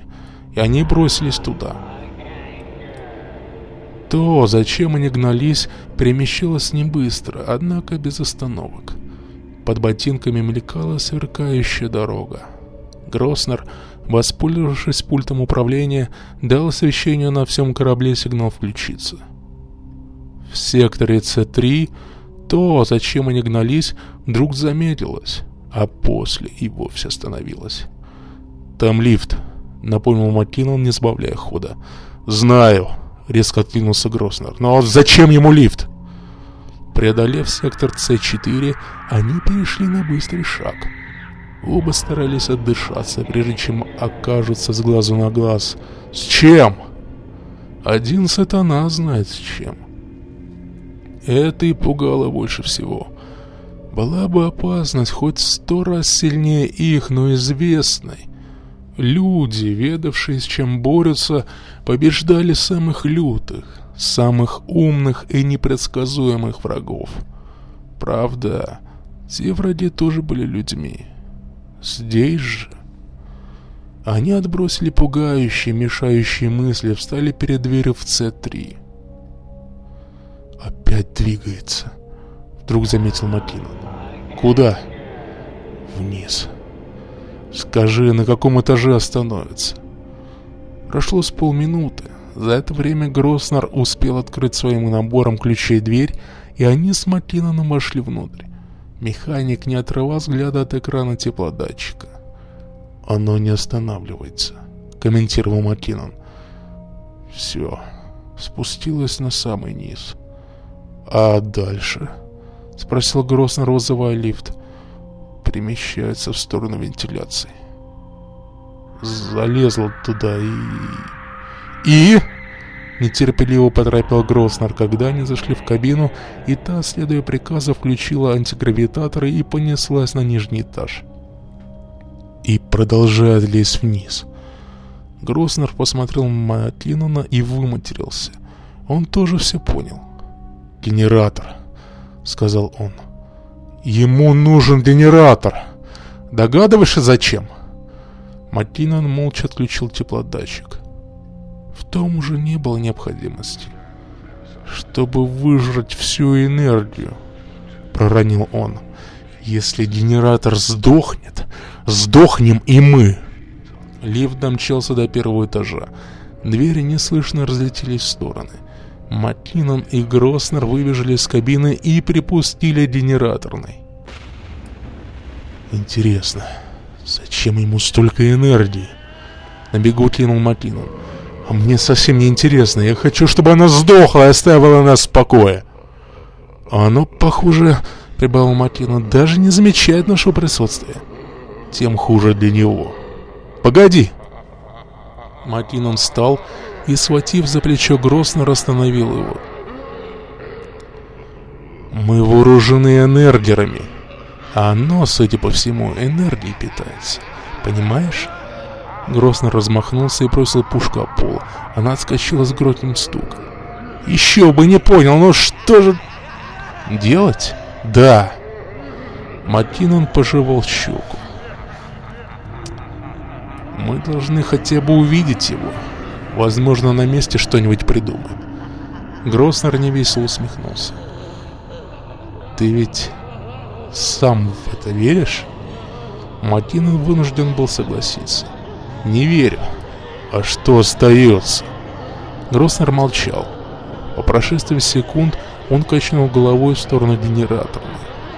[0.54, 1.76] И они бросились туда.
[4.10, 8.94] То, зачем они гнались, перемещалось не быстро, однако без остановок.
[9.64, 12.42] Под ботинками мелькала сверкающая дорога.
[13.06, 13.64] Гроснер,
[14.06, 16.10] воспользовавшись пультом управления,
[16.42, 19.18] дал освещению на всем корабле сигнал включиться.
[20.50, 21.90] В секторе С-3
[22.48, 23.94] то, зачем они гнались,
[24.26, 25.42] вдруг замедлилось,
[25.72, 27.86] а после и вовсе остановилось.
[28.78, 29.36] «Там лифт»,—
[29.82, 31.76] напомнил Маккинон, не сбавляя хода.
[32.26, 32.88] «Знаю»,—
[33.28, 34.56] резко откликнулся Гроснер.
[34.58, 35.86] «Но зачем ему лифт?»
[36.94, 38.74] Преодолев сектор С4,
[39.10, 40.74] они перешли на быстрый шаг.
[41.62, 45.76] Оба старались отдышаться, прежде чем окажутся с глазу на глаз.
[46.12, 46.76] «С чем?»
[47.84, 49.89] «Один сатана знает с чем».
[51.30, 53.06] Это и пугало больше всего.
[53.92, 58.28] Была бы опасность хоть сто раз сильнее их, но известной.
[58.96, 61.46] Люди, ведавшие, с чем борются,
[61.86, 63.64] побеждали самых лютых,
[63.96, 67.10] самых умных и непредсказуемых врагов.
[68.00, 68.80] Правда,
[69.28, 71.06] те враги тоже были людьми.
[71.80, 72.70] Здесь же...
[74.04, 78.79] Они отбросили пугающие, мешающие мысли, встали перед дверью в С-3
[80.62, 81.92] опять двигается.
[82.62, 83.78] Вдруг заметил Маккинон.
[84.40, 84.78] Куда?
[85.96, 86.48] Вниз.
[87.52, 89.76] Скажи, на каком этаже остановится?
[90.88, 92.04] Прошло с полминуты.
[92.36, 96.14] За это время Гроснер успел открыть своим набором ключей дверь,
[96.56, 98.44] и они с Маккиноном вошли внутрь.
[99.00, 102.06] Механик не отрывал взгляда от экрана теплодатчика.
[103.06, 104.54] «Оно не останавливается»,—
[105.00, 106.12] комментировал Маккинон.
[107.32, 107.80] «Все,
[108.38, 110.14] спустилось на самый низ».
[111.10, 112.08] «А дальше?»—
[112.76, 114.52] спросил Грознер, вызывая лифт.
[115.44, 117.50] «Перемещается в сторону вентиляции».
[119.02, 120.50] Залезла туда и...
[121.84, 122.20] «И?»
[123.00, 126.12] Нетерпеливо поторопил Грознер, когда они зашли в кабину,
[126.46, 131.02] и та, следуя приказу, включила антигравитаторы и понеслась на нижний этаж.
[132.44, 134.26] И продолжает лезть вниз.
[135.22, 138.32] Грознер посмотрел на Маклинона и выматерился.
[138.86, 140.09] Он тоже все понял.
[140.82, 141.56] «Генератор»,—
[142.24, 142.92] сказал он.
[143.84, 145.54] «Ему нужен генератор.
[146.32, 147.48] Догадываешься, зачем?»
[148.50, 150.78] Мартинан молча отключил теплодатчик.
[151.76, 153.68] В том уже не было необходимости.
[154.66, 157.14] «Чтобы выжрать всю энергию»,—
[157.92, 158.78] проронил он.
[159.42, 161.46] «Если генератор сдохнет,
[161.86, 163.18] сдохнем и мы!»
[164.02, 165.88] Лифт домчался до первого этажа.
[166.44, 168.50] Двери неслышно разлетелись в стороны.
[169.10, 173.80] Маккинон и Гроснер выбежали из кабины и припустили генераторной.
[175.72, 176.46] Интересно,
[177.04, 178.88] зачем ему столько энергии?
[179.72, 180.88] На бегу Маккинон.
[181.48, 182.80] А мне совсем не интересно.
[182.80, 185.64] Я хочу, чтобы она сдохла и оставила нас в покое.
[186.70, 187.78] А оно, похоже,
[188.16, 190.96] прибавил Маккинон, даже не замечает нашего присутствия.
[191.72, 192.94] Тем хуже для него.
[193.64, 194.10] Погоди.
[195.46, 196.38] Маккинон встал и,
[196.96, 199.36] схватив за плечо Гроснер, остановил его.
[201.92, 203.82] «Мы вооружены энергерами,
[204.54, 207.20] а оно, судя по всему, энергией питается.
[207.64, 208.28] Понимаешь?»
[209.08, 211.42] Гроснер размахнулся и бросил пушку о пол.
[211.74, 213.40] Она отскочила с громким стуком.
[214.06, 215.98] «Еще бы не понял, ну что же...»
[216.90, 218.32] «Делать?» «Да».
[219.46, 221.16] Маккинон пожевал щеку.
[223.78, 225.72] «Мы должны хотя бы увидеть его».
[226.36, 228.38] Возможно, на месте что-нибудь придумает.
[229.24, 230.94] Гроснер невесело усмехнулся.
[232.56, 233.10] «Ты ведь
[233.92, 235.44] сам в это веришь?»
[236.42, 238.46] Маккинон вынужден был согласиться.
[239.04, 239.58] «Не верю.
[240.32, 241.64] А что остается?»
[242.50, 243.46] Гроснер молчал.
[244.16, 247.88] По прошествии секунд он качнул головой в сторону генераторной,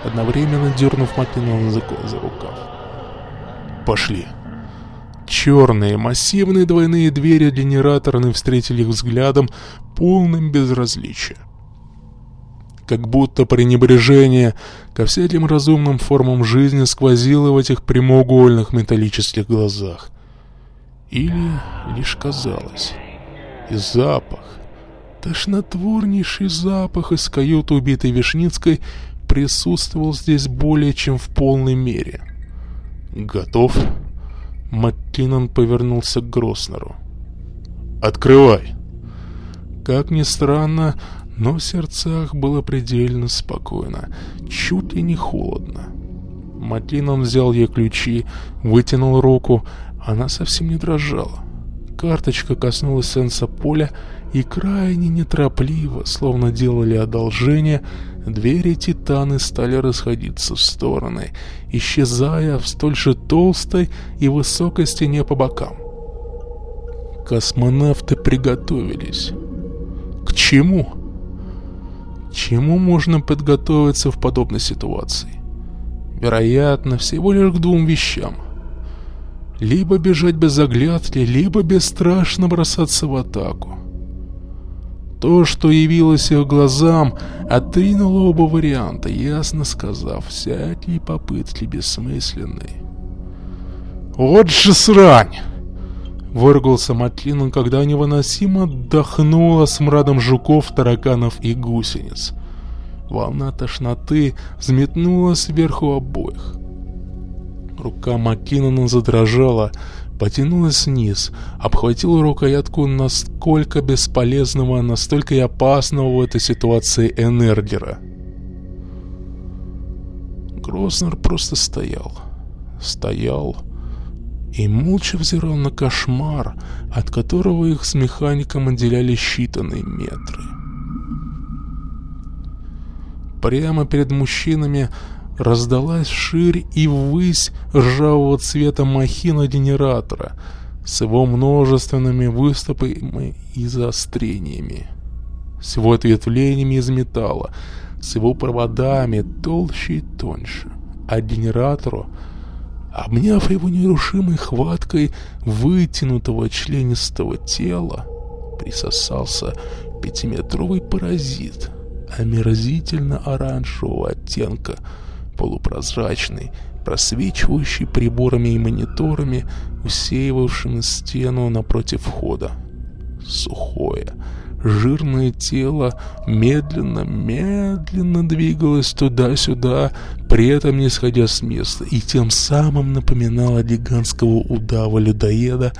[0.04, 1.16] одновременно дернув
[1.70, 2.54] за, за рукав.
[3.86, 4.26] «Пошли!»
[5.32, 9.48] Черные, массивные двойные двери генераторны встретили их взглядом,
[9.96, 11.38] полным безразличия.
[12.86, 14.54] Как будто пренебрежение
[14.94, 20.10] ко всяким разумным формам жизни сквозило в этих прямоугольных металлических глазах.
[21.10, 21.50] Или
[21.96, 22.92] лишь казалось.
[23.70, 24.58] И запах.
[25.22, 28.82] Тошнотворнейший запах из каюты убитой Вишницкой
[29.26, 32.20] присутствовал здесь более чем в полной мере.
[33.14, 33.74] «Готов?»
[34.72, 36.96] Маккинон повернулся к Гроснеру.
[38.02, 38.74] «Открывай!»
[39.84, 40.94] Как ни странно,
[41.36, 44.08] но в сердцах было предельно спокойно,
[44.48, 45.88] чуть ли не холодно.
[46.58, 48.24] Маклинон взял ей ключи,
[48.62, 49.66] вытянул руку,
[50.00, 51.40] она совсем не дрожала.
[51.98, 53.90] Карточка коснулась сенса поля,
[54.32, 57.82] и крайне неторопливо, словно делали одолжение,
[58.26, 61.32] двери Титаны стали расходиться в стороны,
[61.70, 65.76] исчезая в столь же толстой и высокой стене по бокам.
[67.26, 69.32] Космонавты приготовились.
[70.26, 70.94] К чему?
[72.32, 75.40] Чему можно подготовиться в подобной ситуации?
[76.20, 78.34] Вероятно, всего лишь к двум вещам.
[79.60, 83.78] Либо бежать без оглядки, либо бесстрашно бросаться в атаку.
[85.22, 87.14] То, что явилось их глазам,
[87.48, 92.82] отринуло оба варианта, ясно сказав, всякие попытки бессмысленные.
[94.16, 95.36] «Вот же срань!»
[96.32, 102.32] Выругался Матлинон, когда невыносимо дохнуло смрадом жуков, тараканов и гусениц.
[103.08, 106.56] Волна тошноты взметнула сверху обоих.
[107.78, 109.70] Рука Маккинона задрожала,
[110.22, 117.98] потянулась вниз, обхватила рукоятку насколько бесполезного, настолько и опасного в этой ситуации Энергера.
[120.62, 122.12] Грознер просто стоял.
[122.80, 123.56] Стоял
[124.52, 126.54] и молча взирал на кошмар,
[126.94, 130.44] от которого их с механиком отделяли считанные метры.
[133.42, 134.88] Прямо перед мужчинами
[135.38, 140.32] раздалась ширь и ввысь ржавого цвета махина генератора
[140.84, 144.88] с его множественными выступами и заострениями,
[145.60, 147.54] с его ответвлениями из металла,
[148.00, 150.70] с его проводами толще и тоньше,
[151.08, 152.06] а генератору,
[152.92, 155.12] обняв его нерушимой хваткой
[155.46, 158.06] вытянутого членистого тела,
[158.58, 159.54] присосался
[160.02, 161.70] пятиметровый паразит
[162.18, 164.76] омерзительно оранжевого оттенка—
[165.42, 166.52] полупрозрачный,
[166.84, 169.44] просвечивающий приборами и мониторами,
[169.84, 172.52] усеивавшими стену напротив входа.
[173.26, 174.12] Сухое,
[174.62, 179.90] жирное тело медленно-медленно двигалось туда-сюда,
[180.28, 185.72] при этом не сходя с места, и тем самым напоминало гигантского удава-людоеда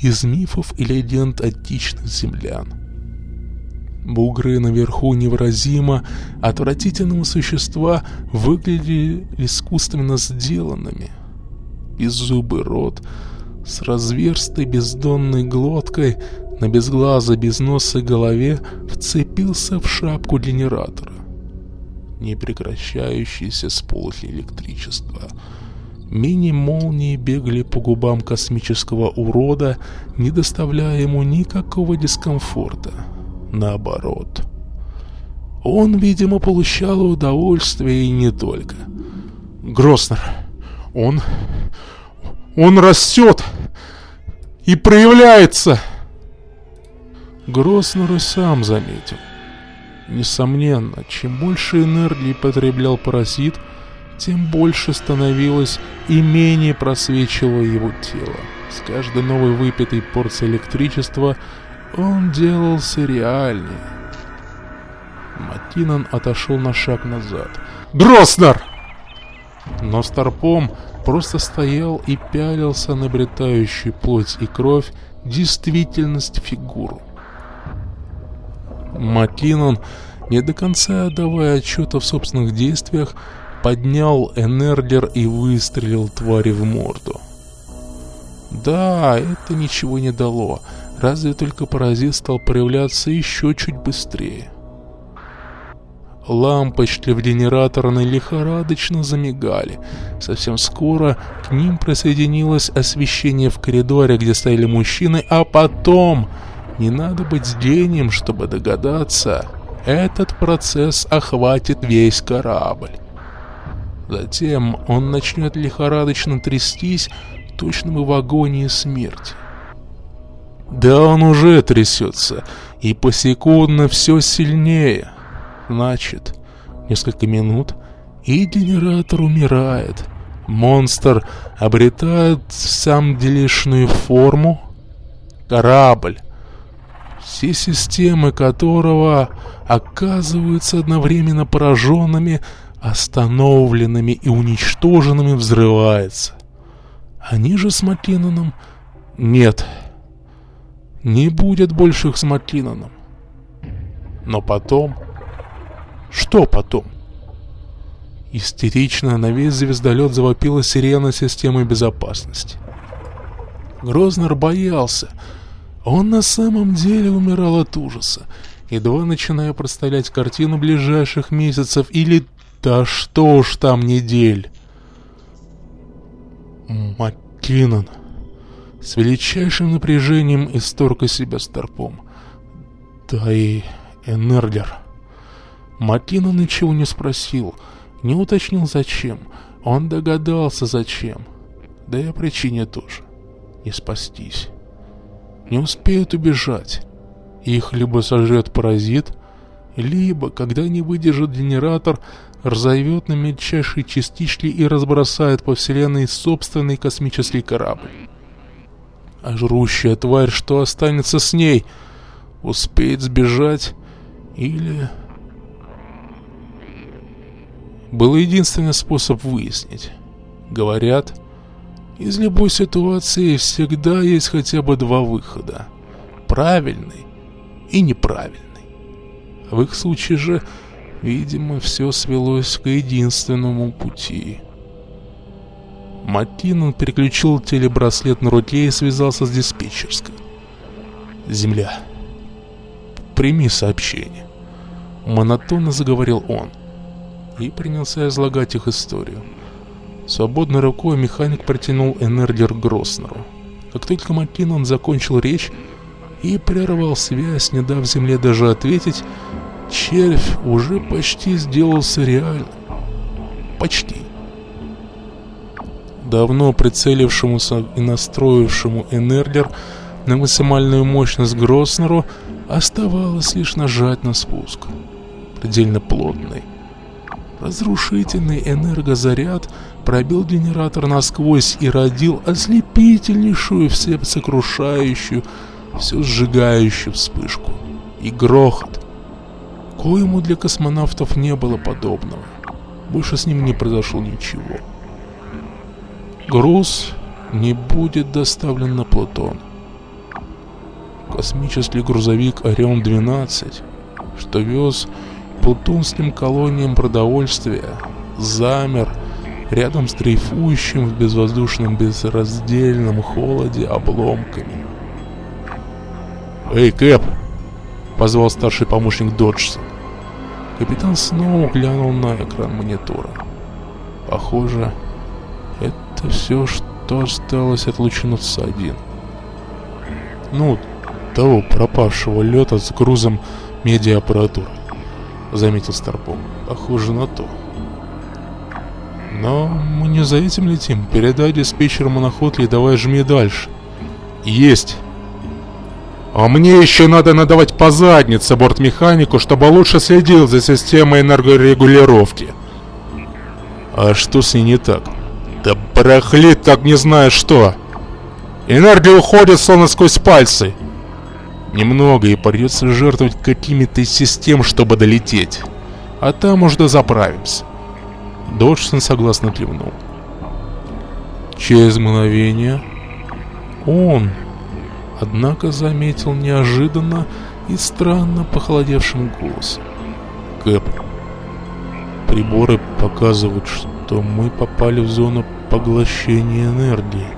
[0.00, 2.81] из мифов и легенд античных землян.
[4.04, 6.04] Бугры наверху невыразимо
[6.40, 11.10] отвратительного существа выглядели искусственно сделанными.
[11.98, 13.00] Беззубый рот
[13.64, 16.16] с разверстой бездонной глоткой
[16.60, 21.12] на безглазой безносой голове вцепился в шапку генератора.
[22.20, 25.28] Непрекращающиеся сполохи электричества.
[26.10, 29.78] Мини-молнии бегали по губам космического урода,
[30.18, 32.92] не доставляя ему никакого дискомфорта
[33.52, 34.42] наоборот.
[35.62, 38.74] Он, видимо, получал удовольствие и не только.
[39.62, 40.18] Гроснер,
[40.92, 41.20] он...
[42.56, 43.44] он растет
[44.64, 45.78] и проявляется.
[47.46, 49.18] Гроснер и сам заметил.
[50.08, 53.54] Несомненно, чем больше энергии потреблял паразит,
[54.18, 55.78] тем больше становилось
[56.08, 58.36] и менее просвечивало его тело.
[58.68, 61.36] С каждой новой выпитой порцией электричества–
[61.96, 63.78] он делался реальнее.
[65.38, 67.48] Матинан отошел на шаг назад.
[67.92, 68.62] «Гроснер!»
[69.80, 70.70] Но Старпом
[71.04, 74.92] просто стоял и пялился на обретающую плоть и кровь
[75.24, 77.00] действительность фигуру.
[78.98, 79.78] Маккинон,
[80.30, 83.14] не до конца отдавая отчета в собственных действиях,
[83.62, 87.20] поднял Энердер и выстрелил твари в морду.
[88.50, 90.60] Да, это ничего не дало,
[91.02, 94.50] разве только паразит стал проявляться еще чуть быстрее.
[96.28, 99.80] Лампочки в генераторной лихорадочно замигали.
[100.20, 106.28] Совсем скоро к ним присоединилось освещение в коридоре, где стояли мужчины, а потом,
[106.78, 109.46] не надо быть гением, чтобы догадаться,
[109.84, 112.92] этот процесс охватит весь корабль.
[114.08, 117.10] Затем он начнет лихорадочно трястись,
[117.58, 119.34] точно в агонии смерти.
[120.72, 122.44] Да он уже трясется,
[122.80, 125.10] и посекундно все сильнее.
[125.68, 126.34] Значит,
[126.88, 127.74] несколько минут,
[128.24, 130.04] и генератор умирает.
[130.46, 131.26] Монстр
[131.58, 134.60] обретает сам делишную форму.
[135.48, 136.18] Корабль
[137.24, 139.30] все системы которого
[139.66, 142.40] оказываются одновременно пораженными,
[142.80, 146.34] остановленными и уничтоженными, взрывается.
[147.20, 148.54] Они же с Матиноном...
[149.16, 149.66] Нет,
[151.04, 152.90] не будет больше их с Матиноном.
[154.26, 154.94] Но потом...
[156.10, 156.84] Что потом?
[158.32, 162.58] Истерично на весь звездолет завопила сирена системы безопасности.
[163.82, 165.08] Грознер боялся.
[165.84, 168.26] Он на самом деле умирал от ужаса,
[168.70, 172.24] едва начиная представлять картину ближайших месяцев или
[172.62, 174.50] да что уж там недель.
[176.68, 177.88] Маккинон
[178.82, 182.02] с величайшим напряжением исторг из себя старпом.
[183.08, 183.62] Да и
[184.06, 184.78] Энердер.
[185.78, 187.54] Маккинон ничего не спросил,
[188.02, 189.20] не уточнил зачем.
[189.64, 191.22] Он догадался зачем.
[191.86, 193.02] Да и о причине тоже.
[193.64, 194.48] Не спастись.
[195.50, 196.84] Не успеют убежать.
[197.44, 199.16] Их либо сожрет паразит,
[199.76, 202.00] либо, когда не выдержит генератор,
[202.42, 207.90] разовьет на мельчайшие частички и разбросает по вселенной собственный космический корабль.
[209.22, 211.64] А жрущая тварь, что останется с ней,
[212.42, 213.74] успеет сбежать
[214.36, 214.90] или
[217.92, 219.92] был единственный способ выяснить.
[220.50, 221.14] Говорят,
[221.98, 225.66] из любой ситуации всегда есть хотя бы два выхода.
[226.26, 227.06] Правильный
[227.70, 228.40] и неправильный.
[229.50, 230.42] В их случае же,
[231.02, 234.40] видимо, все свелось к единственному пути.
[236.04, 240.14] Маттинон переключил телебраслет на руке и связался с диспетчерской.
[241.28, 241.80] «Земля.
[243.14, 244.26] Прими сообщение».
[245.06, 246.50] Монотонно заговорил он
[247.38, 249.22] и принялся излагать их историю.
[250.06, 253.24] Свободной рукой механик протянул Энердер Гроснеру.
[253.72, 255.50] Как только Маккинон закончил речь
[256.22, 259.02] и прервал связь, не дав земле даже ответить,
[259.70, 262.46] червь уже почти сделался реальным.
[263.58, 264.01] Почти.
[266.12, 269.48] Давно прицелившемуся и настроившему Энердер
[270.04, 272.04] на максимальную мощность Гроснеру
[272.50, 274.66] оставалось лишь нажать на спуск.
[275.40, 276.42] Предельно плотный,
[277.40, 279.48] Разрушительный энергозаряд
[279.86, 285.24] пробил генератор насквозь и родил ослепительнейшую, всесокрушающую,
[285.78, 287.52] все сжигающую вспышку.
[288.02, 288.84] И грохот,
[289.82, 292.22] коему для космонавтов не было подобного.
[292.90, 294.58] Больше с ним не произошло ничего.
[296.32, 296.94] Груз
[297.34, 299.36] не будет доставлен на Плутон.
[301.14, 303.62] Космический грузовик Орион-12,
[304.18, 304.88] что вез
[305.42, 307.68] плутонским колониям продовольствия,
[308.16, 308.88] замер
[309.50, 314.64] рядом с дрейфующим в безвоздушном безраздельном холоде обломками.
[316.54, 317.02] «Эй, Кэп!»—
[317.98, 319.60] позвал старший помощник Доджсон.
[320.58, 323.10] Капитан снова глянул на экран монитора.
[324.08, 324.72] Похоже,
[326.02, 328.74] это все, что осталось от Лучинуца-1.
[330.32, 330.58] Ну,
[331.14, 333.20] того пропавшего лета с грузом
[333.64, 334.48] медиааппаратуры
[335.32, 336.18] заметил Старпом.
[336.48, 337.26] Похоже на то.
[339.20, 340.84] Но мы не за этим летим.
[340.92, 343.48] Передай диспетчеру моноходли и давай жми дальше.
[344.24, 344.76] Есть.
[346.14, 352.34] А мне еще надо надавать по заднице бортмеханику, чтобы лучше следил за системой энергорегулировки.
[353.74, 354.82] А что с ней не так?
[355.44, 357.54] Да барахлит так не знаю что.
[358.46, 360.54] Энергия уходит словно сквозь пальцы.
[361.52, 365.40] Немного, и придется жертвовать какими-то систем, чтобы долететь.
[366.00, 367.44] А там уже заправимся.
[368.38, 369.72] Доджсон согласно кивнул.
[371.36, 372.62] Через мгновение
[373.66, 374.10] он,
[375.00, 377.06] однако, заметил неожиданно
[377.48, 379.62] и странно похолодевшим голосом.
[380.44, 380.62] Кэп,
[382.08, 383.68] приборы показывают, что
[384.00, 387.08] мы попали в зону поглощения энергии.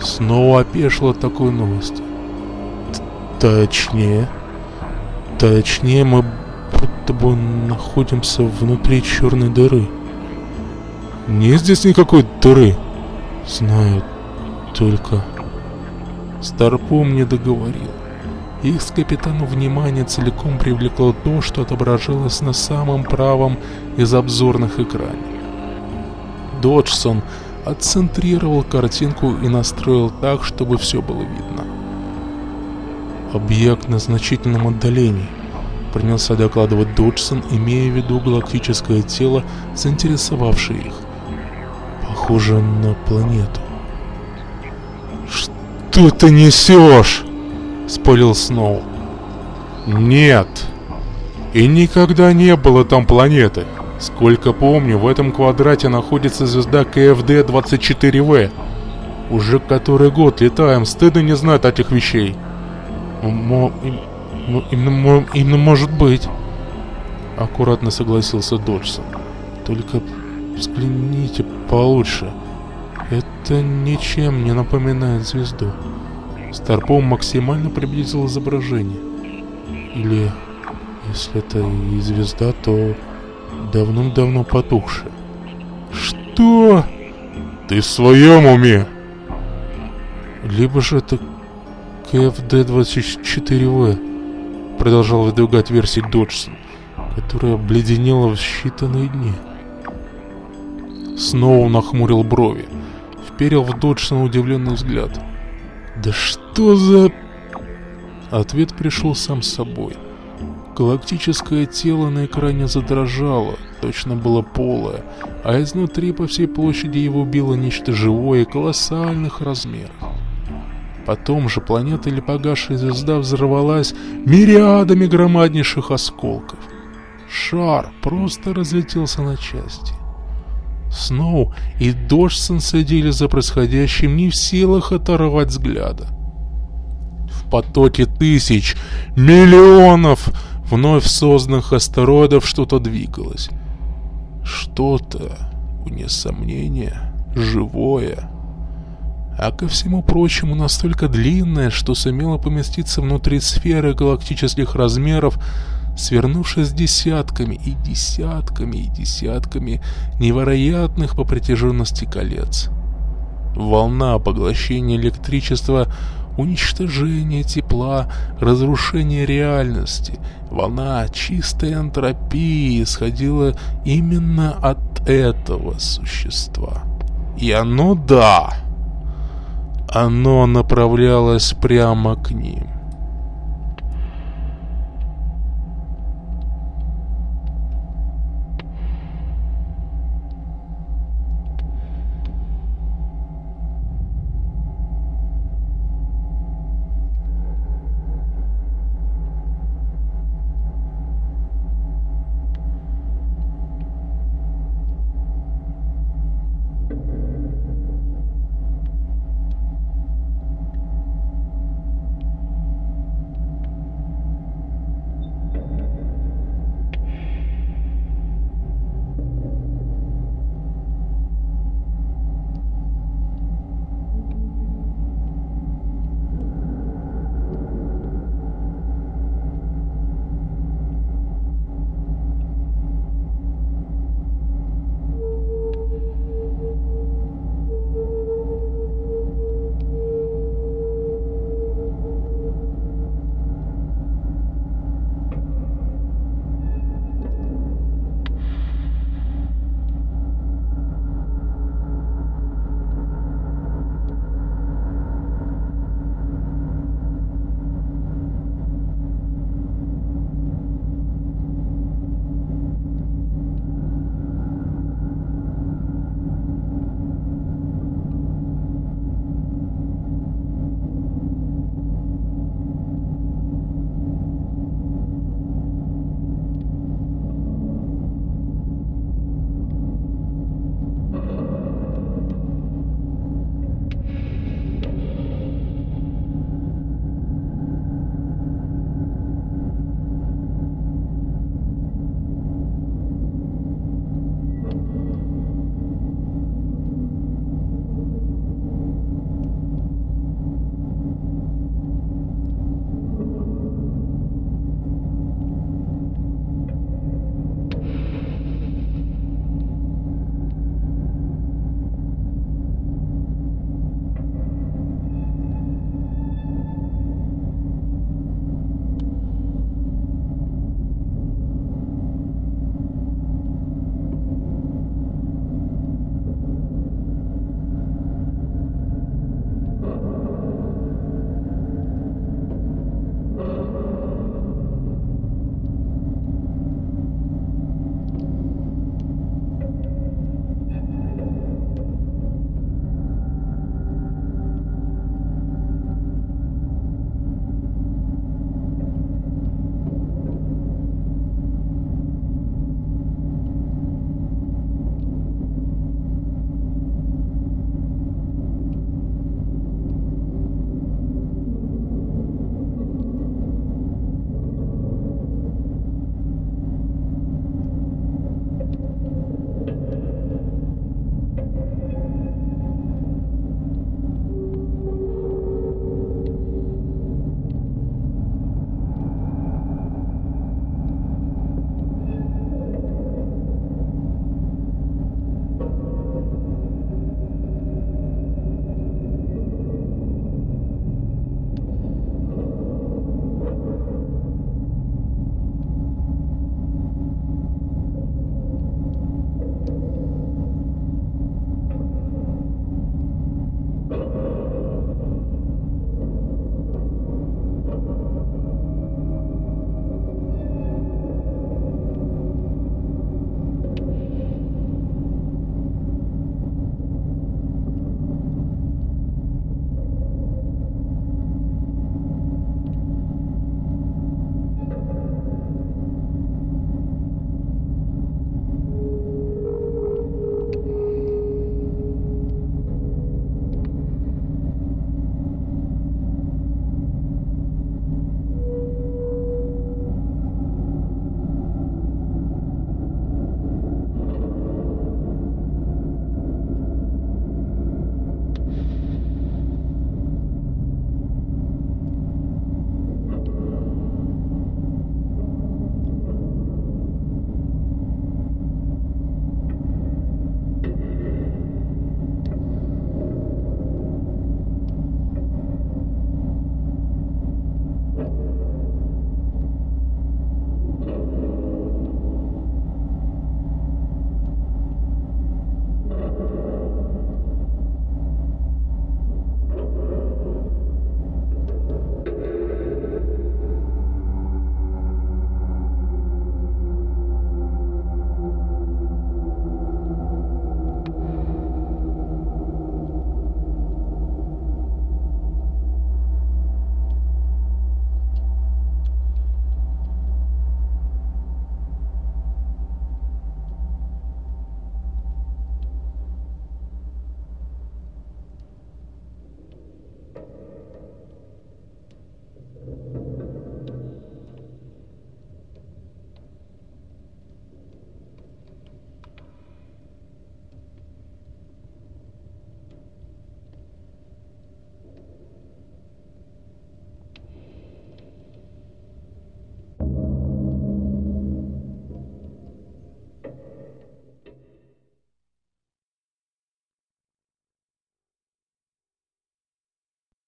[0.00, 2.04] Снова опешило такой новостью.
[3.40, 4.28] Точнее.
[5.38, 6.24] Точнее, мы
[6.72, 9.88] будто бы находимся внутри черной дыры.
[11.26, 12.76] Нет здесь никакой дыры.
[13.46, 14.02] Знаю
[14.74, 15.24] только...
[16.40, 17.90] Старпом не договорил.
[18.62, 23.56] Их с капитану внимание целиком привлекло то, что отображалось на самом правом
[23.96, 25.37] из обзорных экранов.
[26.60, 27.22] Доджсон
[27.64, 31.64] отцентрировал картинку и настроил так, чтобы все было видно
[33.32, 35.28] объект на значительном отдалении.
[35.92, 39.42] Принялся докладывать Доджсон, имея в виду галактическое тело,
[39.74, 40.94] заинтересовавшее их.
[42.06, 43.60] Похоже на планету.
[45.30, 47.24] «Что ты несешь?»
[47.88, 48.82] спылил Сноу.
[49.86, 50.48] Нет.
[51.54, 53.64] И никогда не было там планеты.
[53.98, 58.50] Сколько помню, в этом квадрате находится звезда КФД-24В.
[59.30, 62.36] Уже который год летаем, стыдно не знать этих вещей.
[63.22, 63.72] Именно,
[65.32, 66.28] именно может быть.
[67.36, 69.04] Аккуратно согласился Доджсон.
[69.66, 70.00] Только
[70.56, 72.32] взгляните получше.
[73.10, 75.72] Это ничем не напоминает звезду.
[76.52, 78.98] Старпом максимально приблизил изображение.
[79.94, 80.30] Или,
[81.08, 82.94] если это и звезда, то
[83.72, 85.10] давным-давно потухшая.
[85.92, 86.84] Что?
[87.68, 88.86] Ты в своем уме?
[90.44, 91.18] Либо же это
[92.10, 96.54] КФД-24В, продолжал выдвигать версии Доджсон,
[97.14, 99.32] которая обледенела в считанные дни.
[101.18, 102.66] Сноу нахмурил брови,
[103.28, 105.20] вперил в Доджсона удивленный взгляд.
[106.02, 107.12] «Да что за...»
[108.30, 109.94] Ответ пришел сам собой.
[110.78, 115.02] Галактическое тело на экране задрожало, точно было полое,
[115.42, 119.90] а изнутри по всей площади его било нечто живое колоссальных размеров.
[121.04, 123.92] Потом же планета или погасшая звезда взорвалась
[124.24, 126.60] мириадами громаднейших осколков.
[127.28, 129.94] Шар просто разлетелся на части.
[130.92, 136.06] Сноу и Доджсон следили за происходящим не в силах оторвать взгляда.
[137.32, 138.76] В потоке тысяч,
[139.16, 140.30] миллионов
[140.70, 143.50] вновь созданных астероидов что-то двигалось.
[144.44, 145.36] Что-то,
[145.84, 148.28] вне сомнения, живое
[149.38, 155.38] а ко всему прочему настолько длинная, что сумела поместиться внутри сферы галактических размеров,
[155.96, 159.80] свернувшись десятками и десятками и десятками
[160.18, 162.68] невероятных по протяженности колец.
[163.54, 165.86] Волна поглощения электричества,
[166.38, 168.10] уничтожения тепла,
[168.40, 170.18] разрушения реальности,
[170.50, 176.84] волна чистой энтропии исходила именно от этого существа.
[177.36, 178.54] И оно, да,
[179.92, 182.77] оно направлялось прямо к ним.